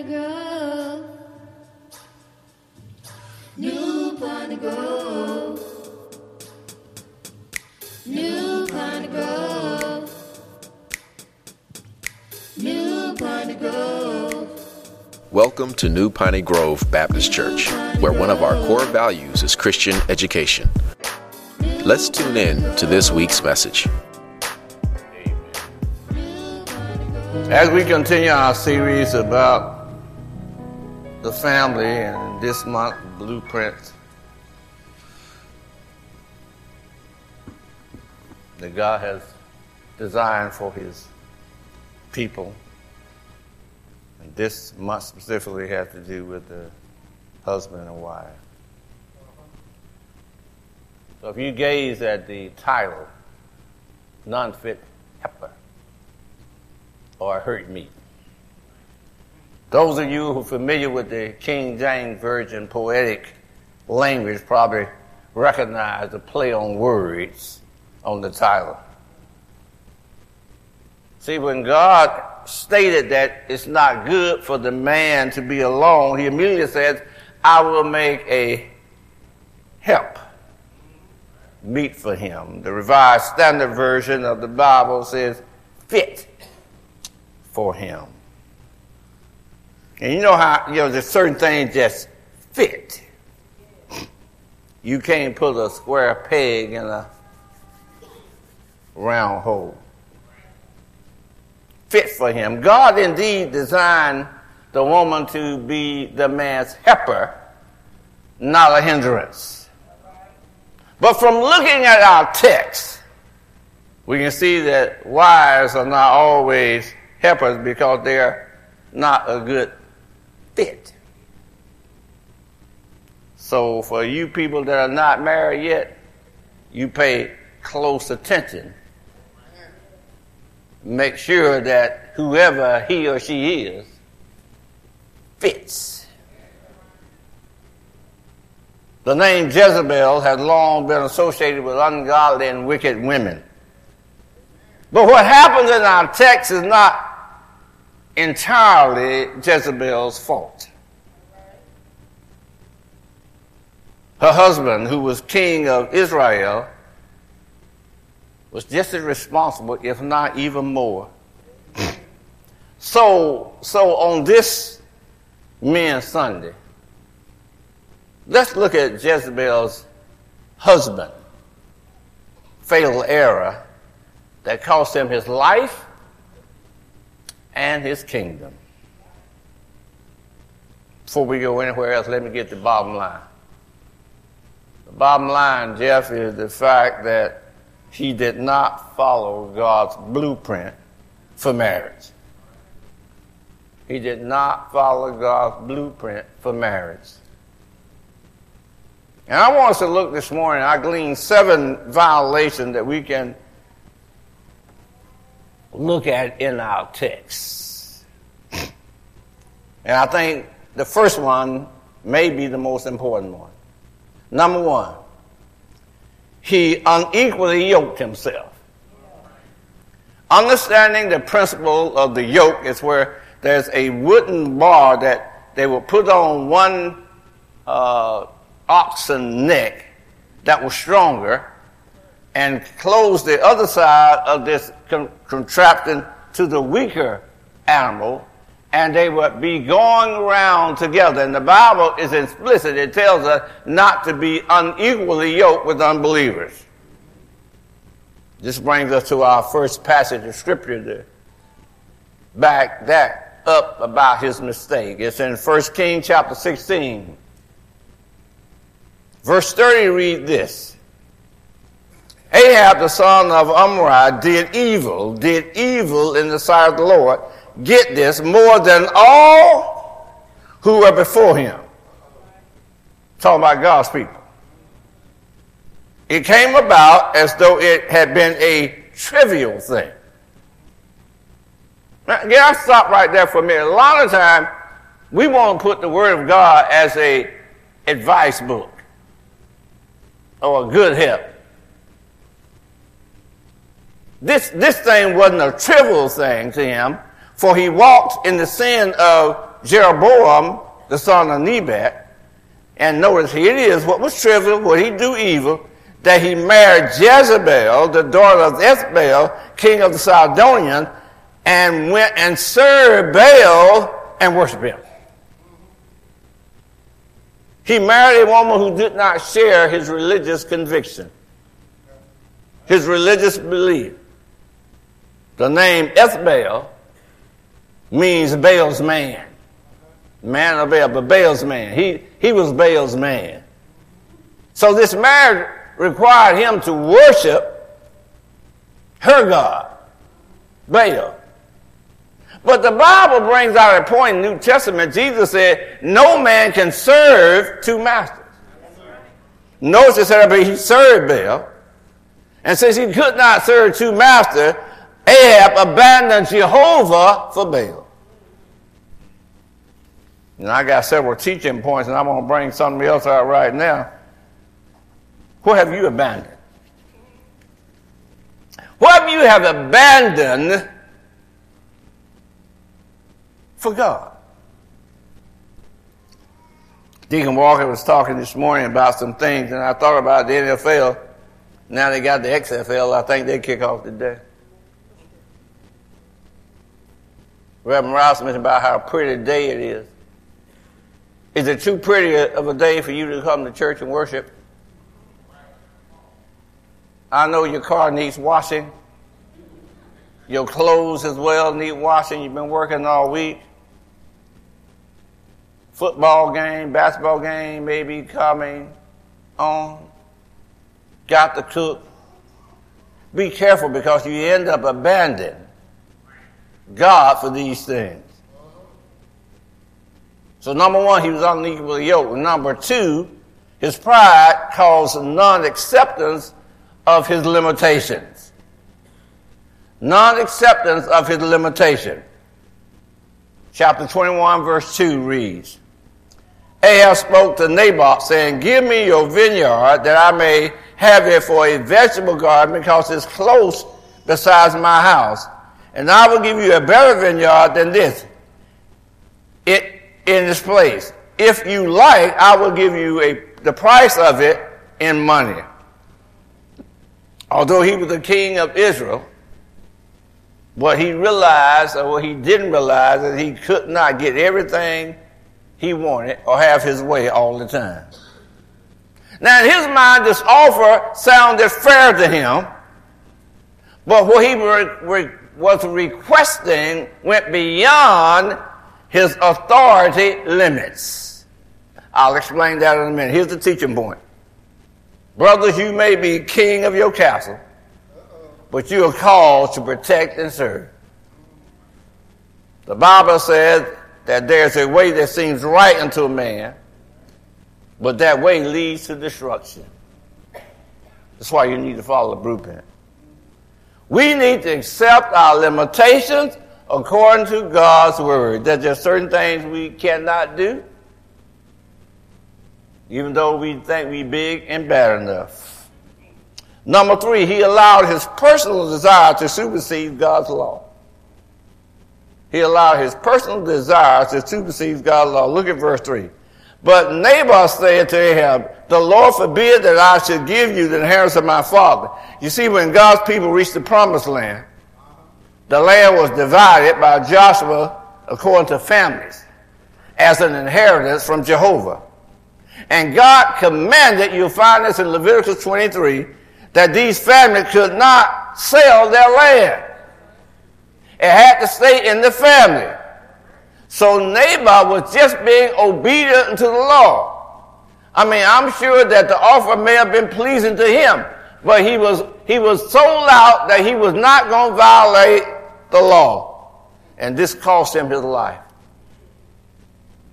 Piney 0.00 0.14
Grove. 0.14 1.04
New 3.58 4.16
Piney 4.18 4.56
Grove. 4.56 5.60
New 8.06 8.66
Piney 8.68 9.08
Grove. 9.08 10.10
New 12.56 13.14
Piney 13.16 13.54
Grove. 13.54 14.48
Welcome 15.32 15.74
to 15.74 15.90
New 15.90 16.08
Piney 16.08 16.40
Grove 16.40 16.82
Baptist 16.90 17.30
Church, 17.30 17.70
where 18.00 18.12
one 18.12 18.30
of 18.30 18.42
our 18.42 18.54
core 18.66 18.86
values 18.86 19.42
is 19.42 19.54
Christian 19.54 20.00
education. 20.08 20.70
Let's 21.84 22.08
tune 22.08 22.38
in 22.38 22.74
to 22.76 22.86
this 22.86 23.10
week's 23.10 23.42
message. 23.42 23.86
As 27.50 27.68
we 27.68 27.84
continue 27.84 28.30
our 28.30 28.54
series 28.54 29.12
about 29.12 29.79
the 31.22 31.32
family 31.32 31.84
and 31.84 32.40
this 32.40 32.64
month, 32.64 32.96
blueprints 33.18 33.92
that 38.58 38.74
God 38.74 39.00
has 39.00 39.22
designed 39.98 40.52
for 40.52 40.72
His 40.72 41.06
people. 42.12 42.54
And 44.22 44.34
this 44.34 44.76
month 44.78 45.02
specifically 45.02 45.68
has 45.68 45.90
to 45.92 46.00
do 46.00 46.24
with 46.24 46.48
the 46.48 46.70
husband 47.44 47.86
and 47.86 48.00
wife. 48.00 48.26
So 51.20 51.28
if 51.28 51.36
you 51.36 51.52
gaze 51.52 52.00
at 52.00 52.26
the 52.26 52.48
title, 52.56 53.06
Non-Fit 54.24 54.82
Helper, 55.20 55.50
or 57.18 57.40
hurt 57.40 57.68
me. 57.68 57.90
Those 59.70 59.98
of 59.98 60.10
you 60.10 60.32
who 60.32 60.40
are 60.40 60.44
familiar 60.44 60.90
with 60.90 61.10
the 61.10 61.34
King 61.38 61.78
James 61.78 62.20
Version 62.20 62.66
poetic 62.66 63.34
language 63.86 64.44
probably 64.44 64.88
recognize 65.32 66.10
the 66.10 66.18
play 66.18 66.52
on 66.52 66.74
words 66.74 67.60
on 68.04 68.20
the 68.20 68.30
title. 68.30 68.76
See, 71.20 71.38
when 71.38 71.62
God 71.62 72.48
stated 72.48 73.10
that 73.10 73.44
it's 73.48 73.68
not 73.68 74.06
good 74.06 74.42
for 74.42 74.58
the 74.58 74.72
man 74.72 75.30
to 75.32 75.42
be 75.42 75.60
alone, 75.60 76.18
he 76.18 76.26
immediately 76.26 76.66
says, 76.66 77.00
I 77.44 77.62
will 77.62 77.84
make 77.84 78.22
a 78.26 78.68
help 79.78 80.18
meet 81.62 81.94
for 81.94 82.16
him. 82.16 82.62
The 82.62 82.72
Revised 82.72 83.26
Standard 83.26 83.74
Version 83.74 84.24
of 84.24 84.40
the 84.40 84.48
Bible 84.48 85.04
says, 85.04 85.42
fit 85.86 86.26
for 87.52 87.72
him. 87.72 88.06
And 90.00 90.14
you 90.14 90.20
know 90.20 90.36
how, 90.36 90.64
you 90.68 90.76
know, 90.76 90.90
there's 90.90 91.08
certain 91.08 91.34
things 91.34 91.74
just 91.74 92.08
fit. 92.52 93.02
You 94.82 94.98
can't 94.98 95.36
put 95.36 95.56
a 95.56 95.68
square 95.68 96.26
peg 96.28 96.72
in 96.72 96.84
a 96.84 97.06
round 98.94 99.42
hole. 99.42 99.76
Fit 101.90 102.10
for 102.10 102.32
him. 102.32 102.62
God 102.62 102.98
indeed 102.98 103.52
designed 103.52 104.26
the 104.72 104.82
woman 104.82 105.26
to 105.26 105.58
be 105.58 106.06
the 106.06 106.28
man's 106.28 106.74
helper, 106.74 107.38
not 108.38 108.78
a 108.78 108.80
hindrance. 108.80 109.68
But 110.98 111.14
from 111.14 111.34
looking 111.36 111.84
at 111.84 112.00
our 112.00 112.32
text, 112.32 113.02
we 114.06 114.18
can 114.18 114.30
see 114.30 114.60
that 114.60 115.04
wives 115.04 115.74
are 115.74 115.84
not 115.84 116.12
always 116.12 116.90
helpers 117.18 117.62
because 117.62 118.02
they're 118.04 118.58
not 118.92 119.24
a 119.26 119.40
good 119.40 119.72
fit. 120.64 120.92
So 123.36 123.80
for 123.80 124.04
you 124.04 124.28
people 124.28 124.62
that 124.64 124.90
are 124.90 124.94
not 124.94 125.22
married 125.22 125.64
yet, 125.64 125.96
you 126.70 126.86
pay 126.86 127.32
close 127.62 128.10
attention. 128.10 128.74
Make 130.84 131.16
sure 131.16 131.60
that 131.62 132.12
whoever 132.14 132.84
he 132.88 133.08
or 133.08 133.18
she 133.18 133.62
is 133.62 133.86
fits. 135.38 136.06
The 139.04 139.14
name 139.14 139.46
Jezebel 139.46 140.20
has 140.20 140.38
long 140.38 140.86
been 140.86 141.02
associated 141.02 141.64
with 141.64 141.76
ungodly 141.76 142.48
and 142.48 142.66
wicked 142.66 143.00
women. 143.00 143.42
But 144.92 145.06
what 145.06 145.24
happens 145.24 145.70
in 145.70 145.80
our 145.80 146.12
text 146.12 146.50
is 146.50 146.62
not 146.62 147.09
entirely 148.16 149.30
Jezebel's 149.42 150.18
fault. 150.18 150.68
Her 154.20 154.32
husband, 154.32 154.88
who 154.88 155.00
was 155.00 155.22
king 155.22 155.68
of 155.68 155.94
Israel, 155.94 156.66
was 158.50 158.64
just 158.64 158.92
as 158.92 159.02
responsible, 159.02 159.78
if 159.82 160.02
not 160.02 160.38
even 160.38 160.66
more. 160.66 161.08
so, 162.78 163.54
so 163.62 163.96
on 163.96 164.24
this 164.24 164.82
Men's 165.62 166.04
Sunday, 166.04 166.52
let's 168.26 168.56
look 168.56 168.74
at 168.74 169.02
Jezebel's 169.02 169.86
husband, 170.58 171.12
fatal 172.60 173.04
error 173.04 173.64
that 174.44 174.62
cost 174.62 174.94
him 174.94 175.08
his 175.08 175.28
life 175.28 175.86
and 177.54 177.82
his 177.82 178.02
kingdom. 178.04 178.52
Before 181.04 181.26
we 181.26 181.40
go 181.40 181.60
anywhere 181.60 181.92
else, 181.92 182.06
let 182.08 182.22
me 182.22 182.30
get 182.30 182.50
the 182.50 182.56
bottom 182.56 182.94
line. 182.94 183.20
The 184.86 184.92
bottom 184.92 185.28
line, 185.28 185.76
Jeff, 185.76 186.10
is 186.10 186.34
the 186.36 186.48
fact 186.48 187.04
that 187.04 187.42
he 187.90 188.12
did 188.12 188.38
not 188.38 188.96
follow 188.96 189.52
God's 189.54 189.96
blueprint 190.12 190.74
for 191.36 191.52
marriage. 191.52 192.10
He 193.88 193.98
did 193.98 194.22
not 194.22 194.70
follow 194.70 195.10
God's 195.18 195.66
blueprint 195.66 196.24
for 196.38 196.52
marriage. 196.52 197.08
And 199.26 199.36
I 199.36 199.56
want 199.56 199.72
us 199.72 199.78
to 199.80 199.86
look 199.86 200.12
this 200.12 200.30
morning, 200.30 200.62
I 200.62 200.78
gleaned 200.78 201.18
seven 201.18 201.76
violations 201.90 202.74
that 202.74 202.86
we 202.86 203.02
can 203.02 203.34
look 205.72 206.06
at 206.06 206.40
in 206.40 206.60
our 206.60 206.90
text. 206.92 208.04
And 208.52 209.96
I 209.96 210.06
think 210.06 210.46
the 210.76 210.84
first 210.84 211.18
one 211.18 211.66
may 212.04 212.30
be 212.30 212.46
the 212.46 212.58
most 212.58 212.86
important 212.86 213.32
one. 213.34 213.50
Number 214.30 214.62
one, 214.62 214.94
he 216.40 216.82
unequally 216.84 217.68
yoked 217.68 217.98
himself. 217.98 218.52
Understanding 220.30 221.08
the 221.08 221.20
principle 221.20 221.98
of 221.98 222.14
the 222.14 222.22
yoke 222.22 222.64
is 222.64 222.82
where 222.82 223.20
there's 223.40 223.68
a 223.72 223.90
wooden 223.90 224.58
bar 224.58 225.00
that 225.00 225.50
they 225.56 225.66
will 225.66 225.80
put 225.80 226.08
on 226.08 226.48
one 226.48 227.04
uh, 227.66 228.26
oxen 228.68 229.46
neck 229.46 229.84
that 230.44 230.62
was 230.62 230.74
stronger 230.74 231.50
and 232.34 232.64
close 232.78 233.24
the 233.24 233.42
other 233.44 233.66
side 233.66 234.22
of 234.26 234.44
this 234.44 234.72
con- 234.88 235.10
contraption 235.26 236.04
to 236.34 236.46
the 236.46 236.60
weaker 236.60 237.22
animal, 237.66 238.26
and 238.72 238.94
they 238.94 239.08
would 239.08 239.40
be 239.40 239.58
going 239.58 240.10
around 240.10 240.76
together. 240.76 241.22
And 241.22 241.34
the 241.34 241.40
Bible 241.40 241.94
is 241.98 242.12
explicit. 242.12 242.76
It 242.76 242.92
tells 242.92 243.24
us 243.24 243.50
not 243.66 244.04
to 244.04 244.14
be 244.14 244.42
unequally 244.48 245.36
yoked 245.36 245.66
with 245.66 245.80
unbelievers. 245.80 246.64
This 248.40 248.58
brings 248.58 248.90
us 248.92 249.08
to 249.08 249.22
our 249.22 249.42
first 249.42 249.84
passage 249.84 250.24
of 250.24 250.34
scripture 250.34 250.82
to 250.82 251.04
back 252.36 252.86
that 252.86 253.42
up 253.46 253.80
about 253.80 254.22
his 254.22 254.40
mistake. 254.40 255.00
It's 255.00 255.20
in 255.20 255.36
1 255.36 255.62
Kings 255.74 256.06
chapter 256.06 256.34
16. 256.34 257.16
Verse 259.22 259.52
30 259.52 259.88
read 259.88 260.26
this. 260.26 260.76
Ahab, 262.32 262.78
the 262.78 262.88
son 262.88 263.30
of 263.30 263.50
Omri, 263.50 264.20
did 264.20 264.54
evil, 264.54 265.14
did 265.14 265.56
evil 265.56 266.14
in 266.14 266.28
the 266.28 266.38
sight 266.38 266.68
of 266.68 266.76
the 266.76 266.84
Lord. 266.84 267.20
Get 267.64 267.94
this, 267.94 268.20
more 268.20 268.60
than 268.60 268.86
all 268.94 270.24
who 270.60 270.80
were 270.80 270.92
before 270.92 271.36
him. 271.36 271.60
Talking 273.18 273.40
about 273.40 273.62
God's 273.62 273.88
people. 273.88 274.20
It 276.08 276.24
came 276.24 276.54
about 276.54 277.16
as 277.16 277.34
though 277.36 277.60
it 277.60 277.90
had 277.90 278.14
been 278.14 278.40
a 278.40 278.84
trivial 278.94 279.58
thing. 279.60 279.90
Now, 282.06 282.22
yeah, 282.28 282.46
I 282.46 282.52
stop 282.54 282.88
right 282.88 283.12
there 283.12 283.26
for 283.26 283.38
a 283.38 283.42
minute. 283.42 283.66
A 283.66 283.70
lot 283.70 284.04
of 284.04 284.10
time, 284.10 284.48
we 285.12 285.26
want 285.26 285.58
to 285.58 285.62
put 285.62 285.80
the 285.80 285.88
Word 285.88 286.18
of 286.18 286.26
God 286.26 286.66
as 286.70 286.96
a 286.96 287.32
advice 287.86 288.40
book 288.40 288.72
or 290.42 290.66
a 290.66 290.68
good 290.68 290.96
help. 290.96 291.22
This, 294.22 294.50
this 294.50 294.78
thing 294.80 295.16
wasn't 295.16 295.40
a 295.40 295.56
trivial 295.58 296.08
thing 296.08 296.52
to 296.52 296.64
him, 296.64 296.98
for 297.36 297.56
he 297.56 297.68
walked 297.68 298.26
in 298.26 298.36
the 298.36 298.46
sin 298.46 298.94
of 298.98 299.64
Jeroboam, 299.64 300.60
the 300.88 300.98
son 300.98 301.30
of 301.30 301.40
Nebat. 301.40 302.14
And 302.76 303.00
notice 303.00 303.32
here 303.32 303.56
it 303.56 303.58
is, 303.58 303.84
what 303.84 304.00
was 304.00 304.20
trivial, 304.20 304.60
what 304.60 304.78
he 304.78 304.90
do 304.90 305.16
evil, 305.16 305.66
that 306.02 306.22
he 306.22 306.34
married 306.34 306.90
Jezebel, 306.98 307.88
the 307.88 308.02
daughter 308.02 308.40
of 308.40 308.54
Ethbaal, 308.54 309.56
king 309.56 309.82
of 309.82 309.92
the 309.92 309.98
Sidonians, 309.98 310.88
and 311.44 311.90
went 311.90 312.12
and 312.16 312.38
served 312.38 313.14
Baal 313.14 314.16
and 314.20 314.36
worshiped 314.36 314.62
him. 314.62 314.78
He 317.64 317.78
married 317.78 318.22
a 318.22 318.26
woman 318.26 318.58
who 318.58 318.76
did 318.76 318.96
not 318.96 319.20
share 319.20 319.68
his 319.68 319.88
religious 319.88 320.44
conviction, 320.44 321.10
his 322.66 322.86
religious 322.86 323.38
belief. 323.38 323.94
The 325.40 325.48
name 325.48 325.86
Ethbaal 325.96 326.66
means 327.90 328.36
Baal's 328.36 328.82
man. 328.82 329.26
Man 330.22 330.58
of 330.58 330.68
Baal, 330.68 330.90
but 330.90 331.08
Baal's 331.08 331.44
man. 331.44 331.72
He, 331.72 332.02
he 332.18 332.34
was 332.34 332.52
Baal's 332.52 332.94
man. 332.94 333.42
So 334.52 334.74
this 334.74 334.92
marriage 334.92 335.48
required 335.78 336.36
him 336.36 336.60
to 336.60 336.74
worship 336.74 337.74
her 338.98 339.30
God, 339.30 339.78
Baal. 340.68 341.18
But 342.44 342.60
the 342.60 342.72
Bible 342.72 343.26
brings 343.26 343.56
out 343.56 343.80
a 343.80 343.84
point 343.90 344.16
in 344.16 344.22
the 344.22 344.32
New 344.32 344.38
Testament. 344.40 344.92
Jesus 344.92 345.30
said, 345.30 345.78
no 345.80 346.20
man 346.22 346.52
can 346.52 346.70
serve 346.70 347.64
two 347.64 347.78
masters. 347.82 348.26
Notice 349.62 350.08
said 350.08 350.30
he 350.32 350.54
served 350.54 351.08
Baal. 351.08 351.48
And 352.44 352.58
since 352.58 352.76
he 352.76 352.92
could 352.92 353.16
not 353.16 353.44
serve 353.44 353.74
two 353.74 353.92
masters, 353.92 354.54
Ahab 355.10 355.68
abandoned 355.68 356.28
Jehovah 356.28 357.30
for 357.32 357.46
Baal. 357.50 357.86
And 360.38 360.48
I 360.48 360.62
got 360.62 360.84
several 360.84 361.16
teaching 361.16 361.60
points, 361.60 361.88
and 361.88 361.96
I'm 361.96 362.06
going 362.06 362.22
to 362.22 362.28
bring 362.28 362.50
something 362.52 362.86
else 362.86 363.06
out 363.06 363.26
right 363.26 363.54
now. 363.54 363.90
What 365.42 365.58
have 365.58 365.74
you 365.74 365.86
abandoned? 365.86 366.36
What 368.78 369.02
have 369.02 369.10
you 369.10 369.20
have 369.20 369.42
abandoned 369.42 370.68
for 373.56 373.74
God? 373.74 374.16
Deacon 377.10 377.34
Walker 377.34 377.66
was 377.66 377.82
talking 377.82 378.16
this 378.16 378.36
morning 378.36 378.66
about 378.66 378.94
some 378.94 379.14
things, 379.16 379.50
and 379.50 379.60
I 379.60 379.74
thought 379.74 379.98
about 379.98 380.28
the 380.28 380.32
NFL. 380.34 380.98
Now 381.68 381.90
they 381.90 382.00
got 382.00 382.22
the 382.22 382.28
XFL. 382.28 382.94
I 382.94 383.02
think 383.02 383.26
they 383.26 383.40
kick 383.40 383.60
off 383.62 383.82
today. 383.82 384.18
Reverend 387.64 387.94
Rouse 387.94 388.20
mentioned 388.22 388.44
about 388.44 388.62
how 388.62 388.78
pretty 388.78 389.20
a 389.20 389.24
day 389.24 389.50
it 389.50 389.60
is. 389.60 389.86
Is 391.34 391.46
it 391.46 391.60
too 391.60 391.76
pretty 391.76 392.16
of 392.34 392.48
a 392.48 392.54
day 392.54 392.80
for 392.80 392.90
you 392.90 393.06
to 393.06 393.22
come 393.22 393.44
to 393.44 393.52
church 393.52 393.82
and 393.82 393.90
worship? 393.90 394.30
I 397.12 397.26
know 397.26 397.44
your 397.44 397.60
car 397.60 397.90
needs 397.90 398.18
washing. 398.18 398.70
Your 400.28 400.46
clothes 400.46 401.04
as 401.04 401.16
well 401.16 401.52
need 401.52 401.72
washing. 401.72 402.22
You've 402.22 402.34
been 402.34 402.48
working 402.48 402.86
all 402.86 403.10
week. 403.10 403.38
Football 405.72 406.32
game, 406.32 406.72
basketball 406.72 407.18
game 407.18 407.64
maybe 407.64 408.02
coming 408.02 408.72
on. 409.38 409.88
Got 411.08 411.34
to 411.34 411.42
cook. 411.42 411.86
Be 413.14 413.28
careful 413.30 413.68
because 413.68 414.06
you 414.06 414.12
end 414.12 414.46
up 414.46 414.62
abandoning 414.64 415.34
God 416.74 417.16
for 417.16 417.30
these 417.30 417.64
things. 417.64 418.02
So 420.40 420.52
number 420.52 420.82
one, 420.82 421.02
he 421.04 421.10
was 421.10 421.22
unequally 421.22 421.86
yoked. 421.86 422.16
Number 422.16 422.54
two, 422.54 423.08
his 423.58 423.76
pride 423.76 424.50
caused 424.54 425.02
non-acceptance 425.02 426.32
of 426.86 427.06
his 427.06 427.26
limitations. 427.26 428.32
Non-acceptance 429.80 430.86
of 430.86 431.06
his 431.06 431.18
limitation. 431.18 432.02
Chapter 433.52 433.86
21 433.86 434.44
verse 434.44 434.76
2 434.76 435.00
reads, 435.00 435.58
Ahab 436.62 436.96
spoke 436.96 437.36
to 437.38 437.48
Naboth 437.48 438.02
saying, 438.02 438.40
give 438.40 438.64
me 438.64 438.86
your 438.86 439.08
vineyard 439.08 439.82
that 439.84 439.96
I 439.96 440.16
may 440.16 440.52
have 440.76 441.06
it 441.06 441.22
for 441.22 441.46
a 441.46 441.58
vegetable 441.58 442.16
garden 442.16 442.58
because 442.58 442.90
it's 442.90 443.06
close 443.06 443.64
besides 444.06 444.54
my 444.54 444.80
house. 444.80 445.26
And 445.74 445.90
I 445.90 446.08
will 446.08 446.20
give 446.20 446.38
you 446.38 446.54
a 446.54 446.60
better 446.60 447.00
vineyard 447.00 447.54
than 447.54 447.72
this. 447.72 448.04
It 449.46 449.80
in 450.06 450.26
this 450.26 450.42
place. 450.42 450.92
If 451.18 451.46
you 451.46 451.70
like, 451.70 452.16
I 452.16 452.36
will 452.36 452.50
give 452.50 452.74
you 452.74 453.00
a, 453.02 453.22
the 453.42 453.52
price 453.52 453.96
of 453.98 454.20
it 454.20 454.40
in 454.80 455.04
money. 455.04 455.42
Although 457.30 457.62
he 457.62 457.76
was 457.76 457.88
the 457.88 458.00
king 458.00 458.38
of 458.38 458.56
Israel, 458.56 459.06
what 460.54 460.78
he 460.78 460.92
realized 460.92 461.76
or 461.76 461.88
what 461.88 462.04
he 462.04 462.14
didn't 462.14 462.50
realize 462.50 463.02
is 463.02 463.20
he 463.20 463.32
could 463.32 463.68
not 463.68 463.98
get 463.98 464.16
everything 464.16 464.96
he 465.58 465.74
wanted 465.74 466.18
or 466.26 466.38
have 466.38 466.62
his 466.62 466.82
way 466.82 467.08
all 467.08 467.38
the 467.38 467.46
time. 467.46 467.84
Now, 469.20 469.44
in 469.44 469.50
his 469.50 469.66
mind, 469.68 470.06
this 470.06 470.22
offer 470.22 470.94
sounded 470.94 471.50
fair 471.50 471.92
to 471.92 472.08
him, 472.08 472.46
but 473.86 474.06
what 474.06 474.24
he 474.24 474.34
re- 474.34 474.70
re- 474.82 475.14
was 475.40 475.64
requesting 475.64 476.86
went 477.02 477.32
beyond 477.32 478.38
his 478.90 479.16
authority 479.20 480.22
limits. 480.26 481.24
I'll 481.92 482.14
explain 482.14 482.58
that 482.58 482.76
in 482.76 482.92
a 482.92 482.96
minute. 482.96 483.12
Here's 483.12 483.28
the 483.28 483.38
teaching 483.38 483.74
point. 483.74 483.98
Brothers, 485.16 485.58
you 485.58 485.72
may 485.72 485.96
be 485.96 486.20
king 486.20 486.64
of 486.64 486.74
your 486.74 486.92
castle, 486.92 487.40
but 488.50 488.70
you 488.70 488.84
are 488.84 488.92
called 488.92 489.54
to 489.54 489.60
protect 489.60 490.18
and 490.18 490.30
serve. 490.30 490.68
The 492.66 492.74
Bible 492.74 493.18
says 493.18 493.66
that 494.06 494.28
there's 494.28 494.56
a 494.56 494.68
way 494.68 494.92
that 494.92 495.08
seems 495.08 495.42
right 495.42 495.76
unto 495.76 496.04
a 496.04 496.08
man, 496.08 496.54
but 497.80 497.98
that 497.98 498.20
way 498.20 498.46
leads 498.46 498.86
to 498.86 498.94
destruction. 498.94 499.64
That's 501.18 501.32
why 501.32 501.46
you 501.46 501.58
need 501.58 501.76
to 501.76 501.82
follow 501.82 502.14
the 502.14 502.20
blueprint. 502.20 502.64
We 503.90 504.14
need 504.14 504.42
to 504.42 504.50
accept 504.56 505.12
our 505.12 505.36
limitations 505.36 506.38
according 506.70 507.26
to 507.26 507.50
God's 507.50 507.98
word. 507.98 508.44
That 508.44 508.62
there's 508.62 508.76
just 508.78 508.84
certain 508.84 509.10
things 509.10 509.44
we 509.44 509.70
cannot 509.70 510.36
do, 510.36 510.62
even 512.88 513.12
though 513.12 513.36
we 513.36 513.54
think 513.60 513.90
we 513.90 514.02
are 514.02 514.08
big 514.08 514.44
and 514.46 514.68
bad 514.68 515.02
enough. 515.02 515.68
Number 516.64 516.94
three, 516.94 517.26
he 517.26 517.40
allowed 517.40 517.86
his 517.86 518.06
personal 518.16 518.70
desire 518.70 519.12
to 519.14 519.28
supersede 519.28 519.98
God's 519.98 520.30
law. 520.30 520.62
He 522.30 522.40
allowed 522.40 522.78
his 522.78 522.94
personal 522.94 523.44
desire 523.44 524.04
to 524.06 524.24
supersede 524.24 524.84
God's 524.84 525.10
law. 525.10 525.26
Look 525.26 525.48
at 525.48 525.58
verse 525.58 525.80
three. 525.80 526.10
But 526.62 526.94
Naboth 526.94 527.52
said 527.52 527.88
to 527.88 527.96
Ahab, 527.96 528.68
the 528.68 528.78
Lord 528.78 529.14
forbid 529.14 529.62
that 529.62 529.78
I 529.78 529.98
should 529.98 530.26
give 530.26 530.56
you 530.56 530.68
the 530.68 530.80
inheritance 530.80 531.16
of 531.16 531.24
my 531.24 531.42
father. 531.42 531.90
You 532.20 532.30
see, 532.30 532.48
when 532.48 532.72
God's 532.72 533.00
people 533.06 533.30
reached 533.30 533.54
the 533.54 533.60
promised 533.60 534.06
land, 534.06 534.44
the 535.48 535.58
land 535.58 535.96
was 535.96 536.10
divided 536.10 536.80
by 536.80 537.00
Joshua 537.00 537.82
according 538.06 538.48
to 538.48 538.58
families 538.58 539.24
as 539.98 540.20
an 540.20 540.34
inheritance 540.34 541.04
from 541.04 541.24
Jehovah. 541.24 541.82
And 542.68 542.94
God 542.94 543.36
commanded, 543.38 544.12
you'll 544.12 544.28
find 544.28 544.64
this 544.64 544.78
in 544.78 544.88
Leviticus 544.88 545.42
23, 545.42 546.06
that 546.52 546.74
these 546.74 546.98
families 546.98 547.50
could 547.50 547.74
not 547.74 548.38
sell 548.38 548.90
their 548.90 549.10
land. 549.16 549.64
It 551.00 551.10
had 551.10 551.40
to 551.40 551.48
stay 551.48 551.88
in 551.88 552.00
the 552.00 552.10
family. 552.10 552.76
So 553.72 554.00
Naboth 554.00 554.68
was 554.68 554.92
just 554.92 555.16
being 555.24 555.52
obedient 555.56 556.36
to 556.38 556.44
the 556.44 556.50
law. 556.50 557.54
I 557.94 558.04
mean, 558.04 558.24
I'm 558.26 558.50
sure 558.54 558.84
that 558.84 559.06
the 559.06 559.16
offer 559.16 559.56
may 559.62 559.74
have 559.74 559.92
been 559.92 560.08
pleasing 560.08 560.56
to 560.56 560.66
him, 560.66 561.04
but 561.44 561.64
he 561.64 561.78
was, 561.78 562.02
he 562.26 562.40
was 562.40 562.68
so 562.72 562.80
loud 562.80 563.46
that 563.48 563.64
he 563.64 563.76
was 563.76 563.94
not 563.94 564.28
going 564.28 564.50
to 564.50 564.56
violate 564.56 565.22
the 565.70 565.80
law. 565.80 566.66
And 566.98 567.16
this 567.16 567.32
cost 567.32 567.76
him 567.76 567.90
his 567.90 568.02
life. 568.02 568.40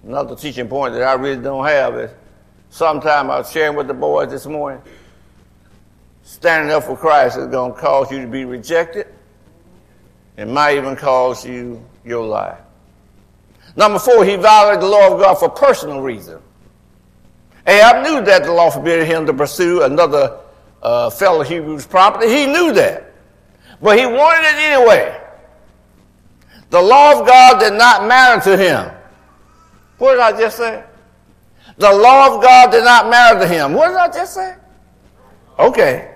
Another 0.03 0.35
teaching 0.35 0.67
point 0.67 0.93
that 0.93 1.01
I 1.01 1.13
really 1.13 1.41
don't 1.41 1.65
have 1.65 1.95
is 1.95 2.11
sometime 2.69 3.31
I 3.31 3.39
was 3.39 3.51
sharing 3.51 3.75
with 3.75 3.87
the 3.87 3.95
boys 3.95 4.29
this 4.29 4.45
morning. 4.45 4.83
Standing 6.21 6.71
up 6.71 6.83
for 6.83 6.95
Christ 6.95 7.39
is 7.39 7.47
going 7.47 7.73
to 7.73 7.79
cause 7.79 8.11
you 8.11 8.21
to 8.21 8.27
be 8.27 8.45
rejected. 8.45 9.07
It 10.37 10.47
might 10.47 10.77
even 10.77 10.95
cause 10.95 11.43
you 11.43 11.83
your 12.05 12.23
life. 12.23 12.59
Number 13.77 13.99
four, 13.99 14.25
he 14.25 14.35
violated 14.35 14.81
the 14.81 14.87
law 14.87 15.13
of 15.13 15.21
God 15.21 15.35
for 15.35 15.49
personal 15.49 16.01
reasons. 16.01 16.41
Ahab 17.67 18.03
knew 18.03 18.25
that 18.25 18.43
the 18.43 18.51
law 18.51 18.71
forbade 18.71 19.05
him 19.07 19.25
to 19.27 19.33
pursue 19.33 19.83
another 19.83 20.39
uh, 20.81 21.11
fellow 21.11 21.43
Hebrew's 21.43 21.85
property. 21.85 22.27
He 22.27 22.47
knew 22.47 22.73
that. 22.73 23.13
But 23.79 23.99
he 23.99 24.05
wanted 24.07 24.47
it 24.47 24.55
anyway. 24.55 25.21
The 26.71 26.81
law 26.81 27.19
of 27.19 27.27
God 27.27 27.59
did 27.59 27.73
not 27.73 28.07
matter 28.07 28.41
to 28.49 28.57
him. 28.57 28.91
What 29.99 30.13
did 30.13 30.21
I 30.21 30.31
just 30.37 30.57
say? 30.57 30.83
The 31.77 31.91
law 31.91 32.35
of 32.35 32.41
God 32.41 32.71
did 32.71 32.83
not 32.83 33.09
matter 33.09 33.39
to 33.41 33.47
him. 33.47 33.73
What 33.73 33.89
did 33.89 33.97
I 33.97 34.07
just 34.07 34.33
say? 34.33 34.55
Okay. 35.59 36.15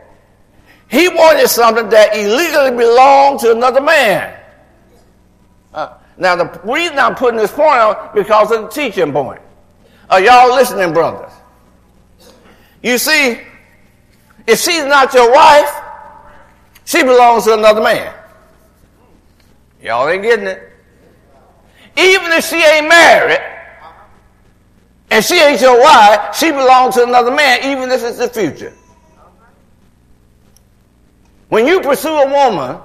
He 0.88 1.08
wanted 1.10 1.48
something 1.48 1.90
that 1.90 2.16
illegally 2.16 2.76
belonged 2.76 3.40
to 3.42 3.52
another 3.52 3.82
man. 3.82 4.38
Uh, 5.74 5.94
now, 6.22 6.36
the 6.36 6.62
reason 6.64 7.00
I'm 7.00 7.16
putting 7.16 7.40
this 7.40 7.52
point 7.52 7.80
on 7.80 8.12
because 8.14 8.52
of 8.52 8.62
the 8.62 8.68
teaching 8.68 9.12
point. 9.12 9.42
Are 10.08 10.22
y'all 10.22 10.54
listening, 10.54 10.94
brothers? 10.94 11.32
You 12.84 13.00
see, 13.00 13.40
if 14.46 14.60
she's 14.60 14.86
not 14.86 15.12
your 15.16 15.34
wife, 15.34 15.76
she 16.86 17.02
belongs 17.02 17.46
to 17.46 17.56
another 17.56 17.82
man. 17.82 18.14
Y'all 19.82 20.08
ain't 20.08 20.22
getting 20.22 20.46
it. 20.46 20.72
Even 21.98 22.32
if 22.34 22.46
she 22.46 22.58
ain't 22.58 22.88
married, 22.88 23.42
and 25.10 25.26
she 25.26 25.40
ain't 25.40 25.60
your 25.60 25.82
wife, 25.82 26.36
she 26.36 26.52
belongs 26.52 26.94
to 26.96 27.04
another 27.04 27.32
man, 27.32 27.64
even 27.64 27.90
if 27.90 28.04
it's 28.04 28.20
the 28.20 28.30
future. 28.30 28.74
When 31.50 31.66
you 31.66 31.82
pursue 31.82 32.14
a 32.14 32.30
woman 32.30 32.80